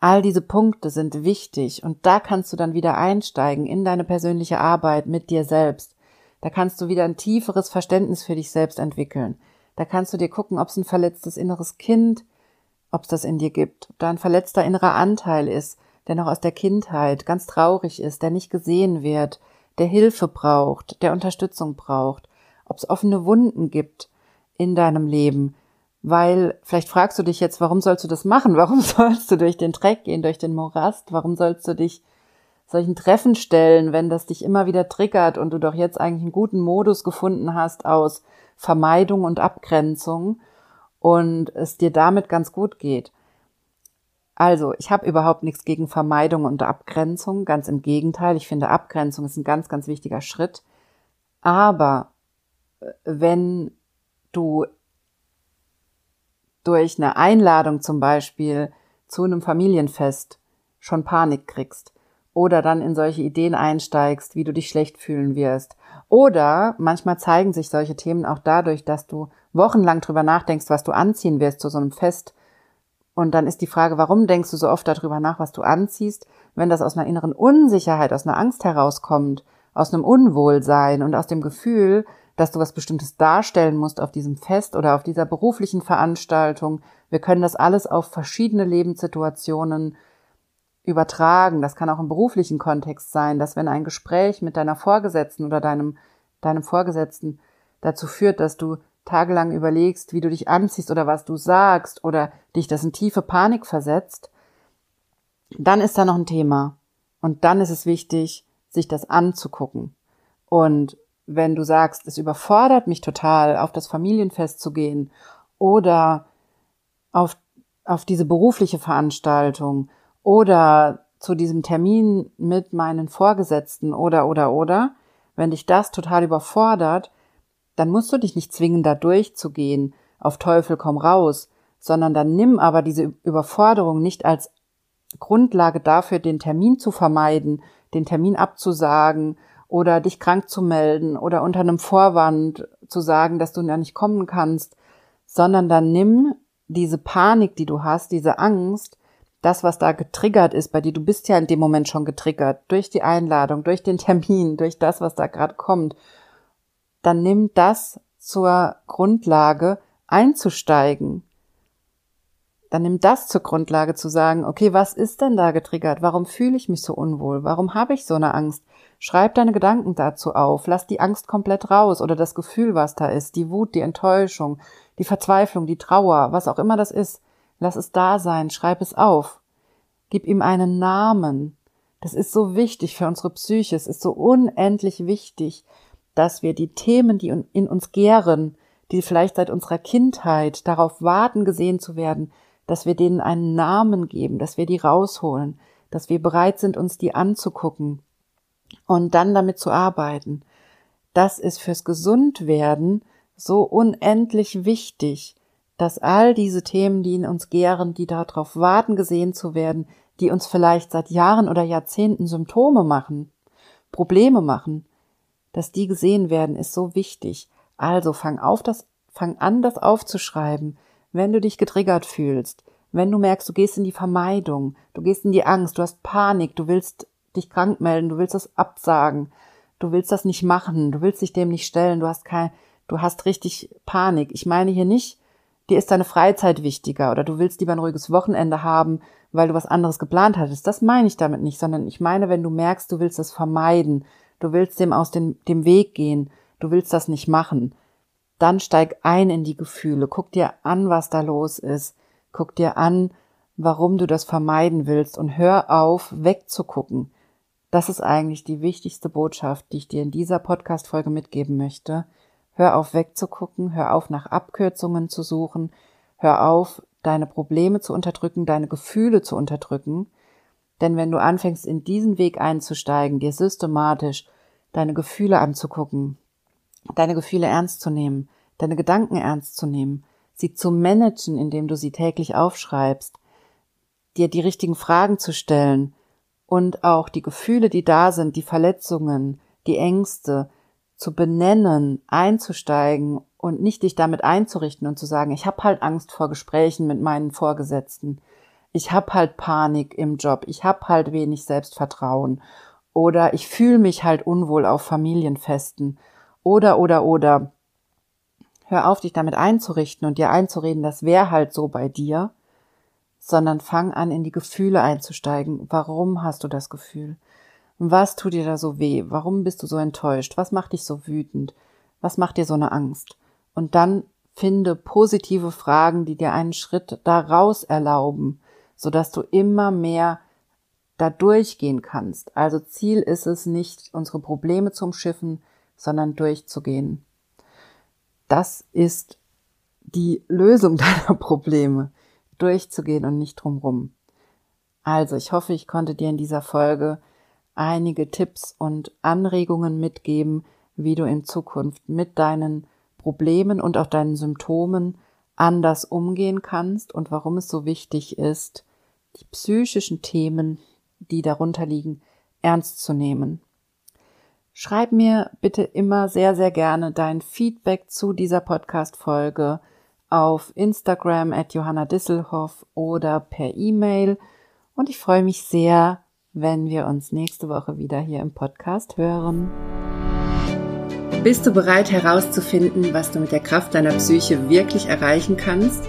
All 0.00 0.22
diese 0.22 0.42
Punkte 0.42 0.90
sind 0.90 1.24
wichtig 1.24 1.82
und 1.82 2.06
da 2.06 2.20
kannst 2.20 2.52
du 2.52 2.56
dann 2.56 2.72
wieder 2.72 2.96
einsteigen 2.96 3.66
in 3.66 3.84
deine 3.84 4.04
persönliche 4.04 4.60
Arbeit 4.60 5.06
mit 5.06 5.28
dir 5.30 5.44
selbst. 5.44 5.96
Da 6.40 6.50
kannst 6.50 6.80
du 6.80 6.86
wieder 6.86 7.04
ein 7.04 7.16
tieferes 7.16 7.68
Verständnis 7.68 8.22
für 8.22 8.36
dich 8.36 8.52
selbst 8.52 8.78
entwickeln. 8.78 9.38
Da 9.74 9.84
kannst 9.84 10.12
du 10.12 10.16
dir 10.16 10.28
gucken, 10.28 10.58
ob 10.58 10.68
es 10.68 10.76
ein 10.76 10.84
verletztes 10.84 11.36
inneres 11.36 11.78
Kind, 11.78 12.24
ob 12.92 13.02
es 13.02 13.08
das 13.08 13.24
in 13.24 13.38
dir 13.38 13.50
gibt, 13.50 13.88
ob 13.90 13.98
da 13.98 14.10
ein 14.10 14.18
verletzter 14.18 14.64
innerer 14.64 14.94
Anteil 14.94 15.48
ist, 15.48 15.78
der 16.06 16.14
noch 16.14 16.26
aus 16.26 16.40
der 16.40 16.52
Kindheit 16.52 17.26
ganz 17.26 17.46
traurig 17.46 18.00
ist, 18.00 18.22
der 18.22 18.30
nicht 18.30 18.50
gesehen 18.50 19.02
wird, 19.02 19.40
der 19.78 19.86
Hilfe 19.86 20.28
braucht, 20.28 21.02
der 21.02 21.12
Unterstützung 21.12 21.74
braucht, 21.74 22.28
ob 22.64 22.78
es 22.78 22.88
offene 22.88 23.24
Wunden 23.24 23.70
gibt 23.70 24.08
in 24.56 24.74
deinem 24.74 25.06
Leben, 25.06 25.54
weil 26.02 26.58
vielleicht 26.62 26.88
fragst 26.88 27.18
du 27.18 27.22
dich 27.22 27.40
jetzt, 27.40 27.60
warum 27.60 27.80
sollst 27.80 28.04
du 28.04 28.08
das 28.08 28.24
machen? 28.24 28.56
Warum 28.56 28.80
sollst 28.80 29.30
du 29.30 29.36
durch 29.36 29.56
den 29.56 29.72
Dreck 29.72 30.04
gehen, 30.04 30.22
durch 30.22 30.38
den 30.38 30.54
Morast? 30.54 31.12
Warum 31.12 31.36
sollst 31.36 31.66
du 31.66 31.74
dich 31.74 32.02
solchen 32.66 32.94
Treffen 32.94 33.34
stellen, 33.34 33.92
wenn 33.92 34.10
das 34.10 34.26
dich 34.26 34.44
immer 34.44 34.66
wieder 34.66 34.88
triggert 34.88 35.38
und 35.38 35.50
du 35.50 35.58
doch 35.58 35.74
jetzt 35.74 36.00
eigentlich 36.00 36.22
einen 36.22 36.32
guten 36.32 36.60
Modus 36.60 37.02
gefunden 37.02 37.54
hast 37.54 37.86
aus 37.86 38.22
Vermeidung 38.56 39.24
und 39.24 39.40
Abgrenzung 39.40 40.40
und 41.00 41.54
es 41.54 41.78
dir 41.78 41.90
damit 41.90 42.28
ganz 42.28 42.52
gut 42.52 42.78
geht? 42.78 43.10
Also, 44.34 44.72
ich 44.78 44.92
habe 44.92 45.06
überhaupt 45.06 45.42
nichts 45.42 45.64
gegen 45.64 45.88
Vermeidung 45.88 46.44
und 46.44 46.62
Abgrenzung, 46.62 47.44
ganz 47.44 47.66
im 47.66 47.82
Gegenteil, 47.82 48.36
ich 48.36 48.46
finde 48.46 48.68
Abgrenzung 48.68 49.24
ist 49.24 49.36
ein 49.36 49.42
ganz, 49.42 49.68
ganz 49.68 49.88
wichtiger 49.88 50.20
Schritt. 50.20 50.62
Aber 51.40 52.12
äh, 52.80 52.92
wenn 53.04 53.72
du 54.30 54.64
durch 56.68 56.98
eine 56.98 57.16
Einladung 57.16 57.80
zum 57.80 57.98
Beispiel 57.98 58.70
zu 59.08 59.24
einem 59.24 59.40
Familienfest 59.40 60.38
schon 60.78 61.02
Panik 61.02 61.48
kriegst 61.48 61.94
oder 62.34 62.60
dann 62.60 62.82
in 62.82 62.94
solche 62.94 63.22
Ideen 63.22 63.54
einsteigst, 63.54 64.34
wie 64.34 64.44
du 64.44 64.52
dich 64.52 64.68
schlecht 64.68 64.98
fühlen 64.98 65.34
wirst. 65.34 65.76
Oder 66.10 66.74
manchmal 66.76 67.18
zeigen 67.18 67.54
sich 67.54 67.70
solche 67.70 67.96
Themen 67.96 68.26
auch 68.26 68.38
dadurch, 68.38 68.84
dass 68.84 69.06
du 69.06 69.28
wochenlang 69.54 70.02
drüber 70.02 70.22
nachdenkst, 70.22 70.68
was 70.68 70.84
du 70.84 70.92
anziehen 70.92 71.40
wirst 71.40 71.60
zu 71.60 71.70
so 71.70 71.78
einem 71.78 71.90
Fest 71.90 72.34
Und 73.14 73.32
dann 73.32 73.46
ist 73.46 73.62
die 73.62 73.66
Frage, 73.66 73.96
warum 73.96 74.26
denkst 74.26 74.50
du 74.50 74.58
so 74.58 74.68
oft 74.68 74.86
darüber 74.86 75.20
nach, 75.20 75.40
was 75.40 75.52
du 75.52 75.62
anziehst, 75.62 76.26
wenn 76.54 76.68
das 76.68 76.82
aus 76.82 76.98
einer 76.98 77.08
inneren 77.08 77.32
Unsicherheit, 77.32 78.12
aus 78.12 78.26
einer 78.26 78.36
Angst 78.36 78.62
herauskommt, 78.62 79.42
aus 79.72 79.92
einem 79.92 80.04
Unwohlsein 80.04 81.02
und 81.02 81.14
aus 81.14 81.26
dem 81.26 81.40
Gefühl, 81.40 82.04
dass 82.38 82.52
du 82.52 82.60
was 82.60 82.72
Bestimmtes 82.72 83.16
darstellen 83.16 83.76
musst 83.76 84.00
auf 84.00 84.12
diesem 84.12 84.36
Fest 84.36 84.76
oder 84.76 84.94
auf 84.94 85.02
dieser 85.02 85.26
beruflichen 85.26 85.82
Veranstaltung. 85.82 86.82
Wir 87.10 87.18
können 87.18 87.42
das 87.42 87.56
alles 87.56 87.88
auf 87.88 88.12
verschiedene 88.12 88.64
Lebenssituationen 88.64 89.96
übertragen. 90.84 91.60
Das 91.60 91.74
kann 91.74 91.90
auch 91.90 91.98
im 91.98 92.08
beruflichen 92.08 92.58
Kontext 92.58 93.10
sein, 93.10 93.40
dass 93.40 93.56
wenn 93.56 93.66
ein 93.66 93.82
Gespräch 93.82 94.40
mit 94.40 94.56
deiner 94.56 94.76
Vorgesetzten 94.76 95.44
oder 95.44 95.60
deinem, 95.60 95.98
deinem 96.40 96.62
Vorgesetzten 96.62 97.40
dazu 97.80 98.06
führt, 98.06 98.38
dass 98.38 98.56
du 98.56 98.76
tagelang 99.04 99.50
überlegst, 99.50 100.12
wie 100.12 100.20
du 100.20 100.30
dich 100.30 100.46
anziehst 100.46 100.92
oder 100.92 101.08
was 101.08 101.24
du 101.24 101.36
sagst 101.36 102.04
oder 102.04 102.30
dich 102.54 102.68
das 102.68 102.84
in 102.84 102.92
tiefe 102.92 103.20
Panik 103.20 103.66
versetzt, 103.66 104.30
dann 105.58 105.80
ist 105.80 105.98
da 105.98 106.04
noch 106.04 106.14
ein 106.14 106.26
Thema. 106.26 106.76
Und 107.20 107.42
dann 107.42 107.60
ist 107.60 107.70
es 107.70 107.84
wichtig, 107.84 108.46
sich 108.68 108.86
das 108.86 109.10
anzugucken. 109.10 109.96
Und 110.48 110.96
wenn 111.28 111.54
du 111.54 111.62
sagst, 111.62 112.06
es 112.06 112.16
überfordert 112.16 112.86
mich 112.86 113.02
total, 113.02 113.58
auf 113.58 113.70
das 113.70 113.86
Familienfest 113.86 114.60
zu 114.60 114.72
gehen 114.72 115.10
oder 115.58 116.24
auf, 117.12 117.36
auf 117.84 118.04
diese 118.06 118.24
berufliche 118.24 118.78
Veranstaltung 118.78 119.90
oder 120.22 121.04
zu 121.18 121.34
diesem 121.34 121.62
Termin 121.62 122.30
mit 122.38 122.72
meinen 122.72 123.08
Vorgesetzten 123.08 123.92
oder 123.92 124.26
oder 124.26 124.52
oder, 124.52 124.92
wenn 125.36 125.50
dich 125.50 125.66
das 125.66 125.90
total 125.90 126.24
überfordert, 126.24 127.10
dann 127.76 127.90
musst 127.90 128.12
du 128.12 128.18
dich 128.18 128.34
nicht 128.34 128.52
zwingen, 128.52 128.82
da 128.82 128.94
durchzugehen, 128.94 129.94
auf 130.18 130.38
Teufel 130.38 130.76
komm 130.76 130.96
raus, 130.96 131.50
sondern 131.78 132.14
dann 132.14 132.34
nimm 132.34 132.58
aber 132.58 132.82
diese 132.82 133.12
Überforderung 133.22 134.00
nicht 134.00 134.24
als 134.24 134.50
Grundlage 135.18 135.80
dafür, 135.80 136.18
den 136.18 136.38
Termin 136.38 136.78
zu 136.78 136.90
vermeiden, 136.90 137.62
den 137.94 138.04
Termin 138.04 138.36
abzusagen 138.36 139.36
oder 139.68 140.00
dich 140.00 140.18
krank 140.18 140.48
zu 140.48 140.62
melden 140.62 141.16
oder 141.16 141.42
unter 141.42 141.60
einem 141.60 141.78
Vorwand 141.78 142.66
zu 142.88 143.00
sagen, 143.00 143.38
dass 143.38 143.52
du 143.52 143.62
da 143.62 143.76
nicht 143.76 143.94
kommen 143.94 144.26
kannst, 144.26 144.76
sondern 145.26 145.68
dann 145.68 145.92
nimm 145.92 146.34
diese 146.68 146.98
Panik, 146.98 147.54
die 147.56 147.66
du 147.66 147.82
hast, 147.82 148.10
diese 148.10 148.38
Angst 148.38 148.98
das, 149.42 149.62
was 149.62 149.78
da 149.78 149.92
getriggert 149.92 150.52
ist 150.52 150.72
bei 150.72 150.80
dir, 150.80 150.92
du 150.92 151.04
bist 151.04 151.28
ja 151.28 151.38
in 151.38 151.46
dem 151.46 151.60
Moment 151.60 151.88
schon 151.88 152.04
getriggert 152.04 152.62
durch 152.68 152.90
die 152.90 153.02
Einladung, 153.02 153.62
durch 153.62 153.82
den 153.82 153.98
Termin, 153.98 154.56
durch 154.56 154.78
das, 154.78 155.00
was 155.00 155.14
da 155.14 155.26
gerade 155.26 155.54
kommt, 155.54 155.94
dann 157.02 157.22
nimm 157.22 157.50
das 157.54 158.00
zur 158.18 158.76
Grundlage 158.86 159.78
einzusteigen. 160.06 161.22
Dann 162.70 162.82
nimm 162.82 163.00
das 163.00 163.28
zur 163.28 163.40
Grundlage 163.42 163.94
zu 163.94 164.08
sagen, 164.08 164.44
okay, 164.44 164.72
was 164.72 164.92
ist 164.92 165.20
denn 165.20 165.36
da 165.36 165.52
getriggert? 165.52 166.02
Warum 166.02 166.26
fühle 166.26 166.56
ich 166.56 166.68
mich 166.68 166.82
so 166.82 166.92
unwohl? 166.92 167.44
Warum 167.44 167.74
habe 167.74 167.94
ich 167.94 168.04
so 168.04 168.14
eine 168.14 168.34
Angst? 168.34 168.62
Schreib 169.00 169.36
deine 169.36 169.52
Gedanken 169.52 169.94
dazu 169.94 170.34
auf. 170.34 170.66
Lass 170.66 170.86
die 170.86 170.98
Angst 170.98 171.28
komplett 171.28 171.70
raus 171.70 172.02
oder 172.02 172.16
das 172.16 172.34
Gefühl, 172.34 172.74
was 172.74 172.96
da 172.96 173.06
ist, 173.06 173.36
die 173.36 173.48
Wut, 173.48 173.76
die 173.76 173.80
Enttäuschung, 173.80 174.58
die 174.98 175.04
Verzweiflung, 175.04 175.66
die 175.66 175.78
Trauer, 175.78 176.32
was 176.32 176.48
auch 176.48 176.58
immer 176.58 176.76
das 176.76 176.90
ist. 176.90 177.22
Lass 177.60 177.76
es 177.76 177.92
da 177.92 178.18
sein, 178.18 178.50
schreib 178.50 178.80
es 178.80 178.94
auf. 178.94 179.40
Gib 180.10 180.26
ihm 180.26 180.42
einen 180.42 180.78
Namen. 180.80 181.56
Das 182.00 182.14
ist 182.14 182.32
so 182.32 182.56
wichtig 182.56 182.96
für 182.96 183.06
unsere 183.06 183.30
Psyche. 183.30 183.76
Es 183.76 183.86
ist 183.86 184.00
so 184.00 184.10
unendlich 184.10 185.06
wichtig, 185.06 185.64
dass 186.16 186.42
wir 186.42 186.54
die 186.54 186.74
Themen, 186.74 187.18
die 187.18 187.28
in 187.28 187.68
uns 187.68 187.92
gären, 187.92 188.56
die 188.90 189.02
vielleicht 189.02 189.36
seit 189.36 189.50
unserer 189.50 189.78
Kindheit 189.78 190.66
darauf 190.66 191.00
warten, 191.00 191.44
gesehen 191.44 191.78
zu 191.78 191.94
werden, 191.94 192.32
dass 192.66 192.84
wir 192.84 192.96
denen 192.96 193.20
einen 193.20 193.54
Namen 193.54 194.08
geben, 194.08 194.38
dass 194.38 194.56
wir 194.56 194.66
die 194.66 194.78
rausholen, 194.78 195.60
dass 195.90 196.08
wir 196.08 196.20
bereit 196.20 196.58
sind, 196.58 196.76
uns 196.76 196.98
die 196.98 197.14
anzugucken 197.14 198.02
und 198.86 199.14
dann 199.14 199.34
damit 199.34 199.58
zu 199.58 199.70
arbeiten. 199.70 200.42
Das 201.14 201.38
ist 201.38 201.60
fürs 201.60 201.84
Gesundwerden 201.84 203.02
so 203.36 203.62
unendlich 203.62 204.64
wichtig, 204.64 205.36
dass 205.76 205.98
all 205.98 206.34
diese 206.34 206.62
Themen, 206.62 207.02
die 207.02 207.14
in 207.14 207.26
uns 207.26 207.50
gären, 207.50 207.94
die 207.94 208.06
darauf 208.06 208.56
warten, 208.56 208.96
gesehen 208.96 209.32
zu 209.32 209.54
werden, 209.54 209.86
die 210.20 210.30
uns 210.30 210.46
vielleicht 210.46 210.90
seit 210.90 211.10
Jahren 211.10 211.48
oder 211.48 211.62
Jahrzehnten 211.62 212.26
Symptome 212.26 212.84
machen, 212.84 213.32
Probleme 213.92 214.40
machen, 214.40 214.84
dass 215.52 215.72
die 215.72 215.86
gesehen 215.86 216.30
werden, 216.30 216.56
ist 216.56 216.72
so 216.72 216.94
wichtig. 216.94 217.48
Also 217.76 218.12
fang 218.12 218.38
auf, 218.38 218.62
das, 218.62 218.86
fang 219.08 219.38
an, 219.38 219.62
das 219.62 219.78
aufzuschreiben, 219.78 220.78
wenn 221.12 221.32
du 221.32 221.40
dich 221.40 221.58
getriggert 221.58 222.06
fühlst, 222.06 222.64
wenn 222.92 223.10
du 223.10 223.18
merkst, 223.18 223.48
du 223.48 223.52
gehst 223.52 223.76
in 223.76 223.84
die 223.84 223.92
Vermeidung, 223.92 224.76
du 224.94 225.02
gehst 225.02 225.24
in 225.24 225.32
die 225.32 225.44
Angst, 225.44 225.78
du 225.78 225.82
hast 225.82 226.02
Panik, 226.02 226.54
du 226.54 226.68
willst 226.68 227.07
dich 227.36 227.50
krank 227.50 227.80
melden, 227.80 228.08
du 228.08 228.18
willst 228.18 228.34
das 228.34 228.56
absagen, 228.56 229.32
du 229.78 229.92
willst 229.92 230.12
das 230.12 230.24
nicht 230.24 230.42
machen, 230.42 230.92
du 230.92 231.00
willst 231.00 231.22
dich 231.22 231.32
dem 231.32 231.48
nicht 231.48 231.66
stellen, 231.66 232.00
du 232.00 232.06
hast 232.06 232.24
kein, 232.24 232.50
du 232.88 233.00
hast 233.00 233.24
richtig 233.24 233.70
Panik. 233.86 234.30
Ich 234.32 234.46
meine 234.46 234.70
hier 234.70 234.84
nicht, 234.84 235.18
dir 235.70 235.78
ist 235.78 235.90
deine 235.90 236.04
Freizeit 236.04 236.62
wichtiger 236.62 237.10
oder 237.10 237.24
du 237.24 237.38
willst 237.38 237.60
lieber 237.60 237.72
ein 237.72 237.78
ruhiges 237.78 238.10
Wochenende 238.10 238.62
haben, 238.62 239.00
weil 239.32 239.48
du 239.48 239.54
was 239.54 239.66
anderes 239.66 239.98
geplant 239.98 240.36
hattest. 240.36 240.66
Das 240.66 240.82
meine 240.82 241.06
ich 241.06 241.16
damit 241.16 241.42
nicht, 241.42 241.58
sondern 241.58 241.86
ich 241.86 242.00
meine, 242.00 242.28
wenn 242.28 242.42
du 242.42 242.50
merkst, 242.50 242.90
du 242.90 242.98
willst 242.98 243.18
es 243.18 243.30
vermeiden, 243.30 244.04
du 244.40 244.52
willst 244.52 244.80
dem 244.80 244.92
aus 244.92 245.10
dem, 245.10 245.36
dem 245.46 245.64
Weg 245.64 245.94
gehen, 245.94 246.30
du 246.60 246.70
willst 246.70 246.92
das 246.92 247.08
nicht 247.08 247.28
machen, 247.28 247.74
dann 248.38 248.60
steig 248.60 248.96
ein 249.02 249.30
in 249.30 249.44
die 249.44 249.56
Gefühle, 249.56 250.08
guck 250.08 250.32
dir 250.32 250.54
an, 250.62 250.88
was 250.88 251.10
da 251.10 251.20
los 251.20 251.58
ist, 251.58 251.96
guck 252.32 252.54
dir 252.54 252.76
an, 252.76 253.10
warum 253.56 253.98
du 253.98 254.06
das 254.06 254.24
vermeiden 254.24 254.86
willst 254.86 255.18
und 255.18 255.36
hör 255.36 255.70
auf, 255.70 256.12
wegzugucken. 256.16 257.10
Das 257.70 257.90
ist 257.90 258.00
eigentlich 258.00 258.44
die 258.44 258.62
wichtigste 258.62 259.10
Botschaft, 259.10 259.66
die 259.72 259.78
ich 259.78 259.88
dir 259.88 260.02
in 260.02 260.10
dieser 260.10 260.38
Podcast-Folge 260.38 261.10
mitgeben 261.10 261.58
möchte. 261.58 262.06
Hör 262.54 262.76
auf 262.76 262.94
wegzugucken, 262.94 263.74
hör 263.74 263.94
auf 263.94 264.08
nach 264.08 264.26
Abkürzungen 264.26 265.10
zu 265.10 265.22
suchen, 265.22 265.70
hör 266.16 266.48
auf 266.48 266.82
deine 267.02 267.26
Probleme 267.26 267.80
zu 267.80 267.92
unterdrücken, 267.92 268.46
deine 268.46 268.68
Gefühle 268.68 269.20
zu 269.20 269.36
unterdrücken. 269.36 270.06
Denn 270.80 270.96
wenn 270.96 271.10
du 271.10 271.18
anfängst, 271.18 271.66
in 271.66 271.84
diesen 271.84 272.16
Weg 272.16 272.40
einzusteigen, 272.40 273.20
dir 273.20 273.32
systematisch 273.32 274.26
deine 274.72 274.94
Gefühle 274.94 275.38
anzugucken, 275.38 276.16
deine 276.94 277.14
Gefühle 277.14 277.46
ernst 277.46 277.80
zu 277.80 277.90
nehmen, 277.90 278.30
deine 278.56 278.76
Gedanken 278.76 279.16
ernst 279.16 279.56
zu 279.56 279.66
nehmen, 279.66 280.04
sie 280.34 280.54
zu 280.54 280.70
managen, 280.70 281.36
indem 281.36 281.68
du 281.68 281.76
sie 281.76 281.92
täglich 281.92 282.34
aufschreibst, 282.34 283.18
dir 284.16 284.28
die 284.28 284.40
richtigen 284.40 284.74
Fragen 284.74 285.18
zu 285.18 285.32
stellen 285.32 285.94
und 286.48 286.82
auch 286.82 287.08
die 287.10 287.22
Gefühle, 287.22 287.68
die 287.68 287.84
da 287.84 288.10
sind, 288.10 288.34
die 288.34 288.42
Verletzungen, 288.42 289.38
die 289.66 289.76
Ängste, 289.76 290.48
zu 290.96 291.14
benennen, 291.14 292.02
einzusteigen 292.08 293.20
und 293.36 293.62
nicht 293.62 293.84
dich 293.84 293.94
damit 293.94 294.24
einzurichten 294.24 294.88
und 294.88 294.98
zu 294.98 295.06
sagen, 295.06 295.30
ich 295.30 295.46
habe 295.46 295.62
halt 295.62 295.82
Angst 295.82 296.10
vor 296.10 296.28
Gesprächen 296.28 296.88
mit 296.88 297.00
meinen 297.00 297.30
Vorgesetzten, 297.30 298.20
ich 298.72 298.90
habe 298.90 299.14
halt 299.14 299.36
Panik 299.36 299.96
im 299.96 300.16
Job, 300.16 300.44
ich 300.46 300.64
habe 300.64 300.88
halt 300.88 301.12
wenig 301.12 301.44
Selbstvertrauen. 301.44 302.42
Oder 302.92 303.32
ich 303.32 303.48
fühle 303.48 303.78
mich 303.78 304.04
halt 304.04 304.26
unwohl 304.26 304.66
auf 304.66 304.82
Familienfesten. 304.82 305.98
Oder 306.42 306.78
oder 306.78 307.04
oder. 307.04 307.52
Hör 308.66 308.88
auf, 308.90 309.00
dich 309.00 309.12
damit 309.12 309.34
einzurichten 309.34 310.06
und 310.06 310.18
dir 310.18 310.30
einzureden, 310.30 310.82
das 310.82 311.02
wäre 311.02 311.30
halt 311.30 311.54
so 311.54 311.68
bei 311.68 311.88
dir, 311.88 312.30
sondern 313.28 313.60
fang 313.60 313.92
an, 313.92 314.10
in 314.10 314.24
die 314.24 314.32
Gefühle 314.32 314.80
einzusteigen. 314.80 315.66
Warum 315.68 316.22
hast 316.22 316.44
du 316.44 316.48
das 316.48 316.70
Gefühl? 316.70 317.16
Was 317.78 318.16
tut 318.16 318.32
dir 318.32 318.44
da 318.44 318.56
so 318.56 318.78
weh? 318.78 319.04
Warum 319.08 319.44
bist 319.44 319.62
du 319.62 319.66
so 319.66 319.76
enttäuscht? 319.76 320.38
Was 320.38 320.50
macht 320.50 320.72
dich 320.72 320.84
so 320.84 321.06
wütend? 321.06 321.52
Was 322.00 322.16
macht 322.16 322.38
dir 322.38 322.46
so 322.46 322.54
eine 322.54 322.72
Angst? 322.72 323.18
Und 323.54 323.74
dann 323.74 324.04
finde 324.34 324.76
positive 324.76 325.50
Fragen, 325.50 326.06
die 326.06 326.16
dir 326.16 326.32
einen 326.32 326.54
Schritt 326.54 327.00
daraus 327.04 327.64
erlauben, 327.64 328.40
sodass 328.76 329.10
du 329.10 329.20
immer 329.20 329.70
mehr 329.70 330.20
da 330.96 331.10
durchgehen 331.10 331.82
kannst. 331.82 332.34
Also 332.34 332.58
Ziel 332.60 333.00
ist 333.00 333.26
es 333.26 333.44
nicht, 333.44 333.90
unsere 333.92 334.20
Probleme 334.20 334.72
zu 334.72 334.86
umschiffen, 334.86 335.42
sondern 335.76 336.16
durchzugehen. 336.16 337.04
Das 338.26 338.64
ist 338.72 339.18
die 339.82 340.22
Lösung 340.28 340.76
deiner 340.78 341.14
Probleme, 341.14 341.90
durchzugehen 342.38 343.04
und 343.04 343.18
nicht 343.18 343.36
drumrum. 343.36 343.92
Also, 344.82 345.16
ich 345.16 345.32
hoffe, 345.32 345.52
ich 345.52 345.66
konnte 345.66 345.94
dir 345.94 346.08
in 346.08 346.16
dieser 346.16 346.42
Folge 346.42 346.98
einige 347.54 348.10
Tipps 348.10 348.54
und 348.58 348.92
Anregungen 349.02 349.78
mitgeben, 349.80 350.44
wie 350.76 350.94
du 350.94 351.04
in 351.04 351.24
Zukunft 351.24 351.88
mit 351.88 352.18
deinen 352.18 352.66
Problemen 352.96 353.60
und 353.60 353.76
auch 353.76 353.86
deinen 353.86 354.16
Symptomen 354.16 354.96
anders 355.36 355.84
umgehen 355.84 356.42
kannst 356.42 356.94
und 356.94 357.10
warum 357.10 357.36
es 357.36 357.48
so 357.48 357.64
wichtig 357.64 358.18
ist, 358.18 358.64
die 359.16 359.24
psychischen 359.26 360.02
Themen, 360.02 360.58
die 360.98 361.22
darunter 361.22 361.66
liegen, 361.66 362.00
ernst 362.42 362.82
zu 362.82 362.92
nehmen. 362.92 363.40
Schreib 364.52 364.90
mir 364.90 365.30
bitte 365.40 365.62
immer 365.62 366.08
sehr, 366.08 366.34
sehr 366.34 366.50
gerne 366.50 366.92
dein 366.92 367.20
Feedback 367.20 367.90
zu 367.90 368.12
dieser 368.12 368.40
Podcast-Folge 368.40 369.60
auf 370.10 370.52
Instagram 370.54 371.32
at 371.32 371.54
Johanna 371.54 371.84
Disselhoff 371.84 372.66
oder 372.74 373.20
per 373.20 373.56
E-Mail. 373.56 374.18
Und 374.74 374.88
ich 374.88 374.98
freue 374.98 375.22
mich 375.22 375.42
sehr, 375.42 376.02
wenn 376.32 376.68
wir 376.68 376.86
uns 376.86 377.12
nächste 377.12 377.48
Woche 377.48 377.78
wieder 377.78 378.00
hier 378.00 378.20
im 378.20 378.32
Podcast 378.32 378.96
hören. 378.96 379.50
Bist 381.24 381.46
du 381.46 381.52
bereit 381.52 381.90
herauszufinden, 381.90 382.94
was 382.94 383.10
du 383.10 383.18
mit 383.18 383.32
der 383.32 383.40
Kraft 383.40 383.74
deiner 383.74 383.90
Psyche 383.90 384.48
wirklich 384.48 384.86
erreichen 384.86 385.36
kannst? 385.36 385.88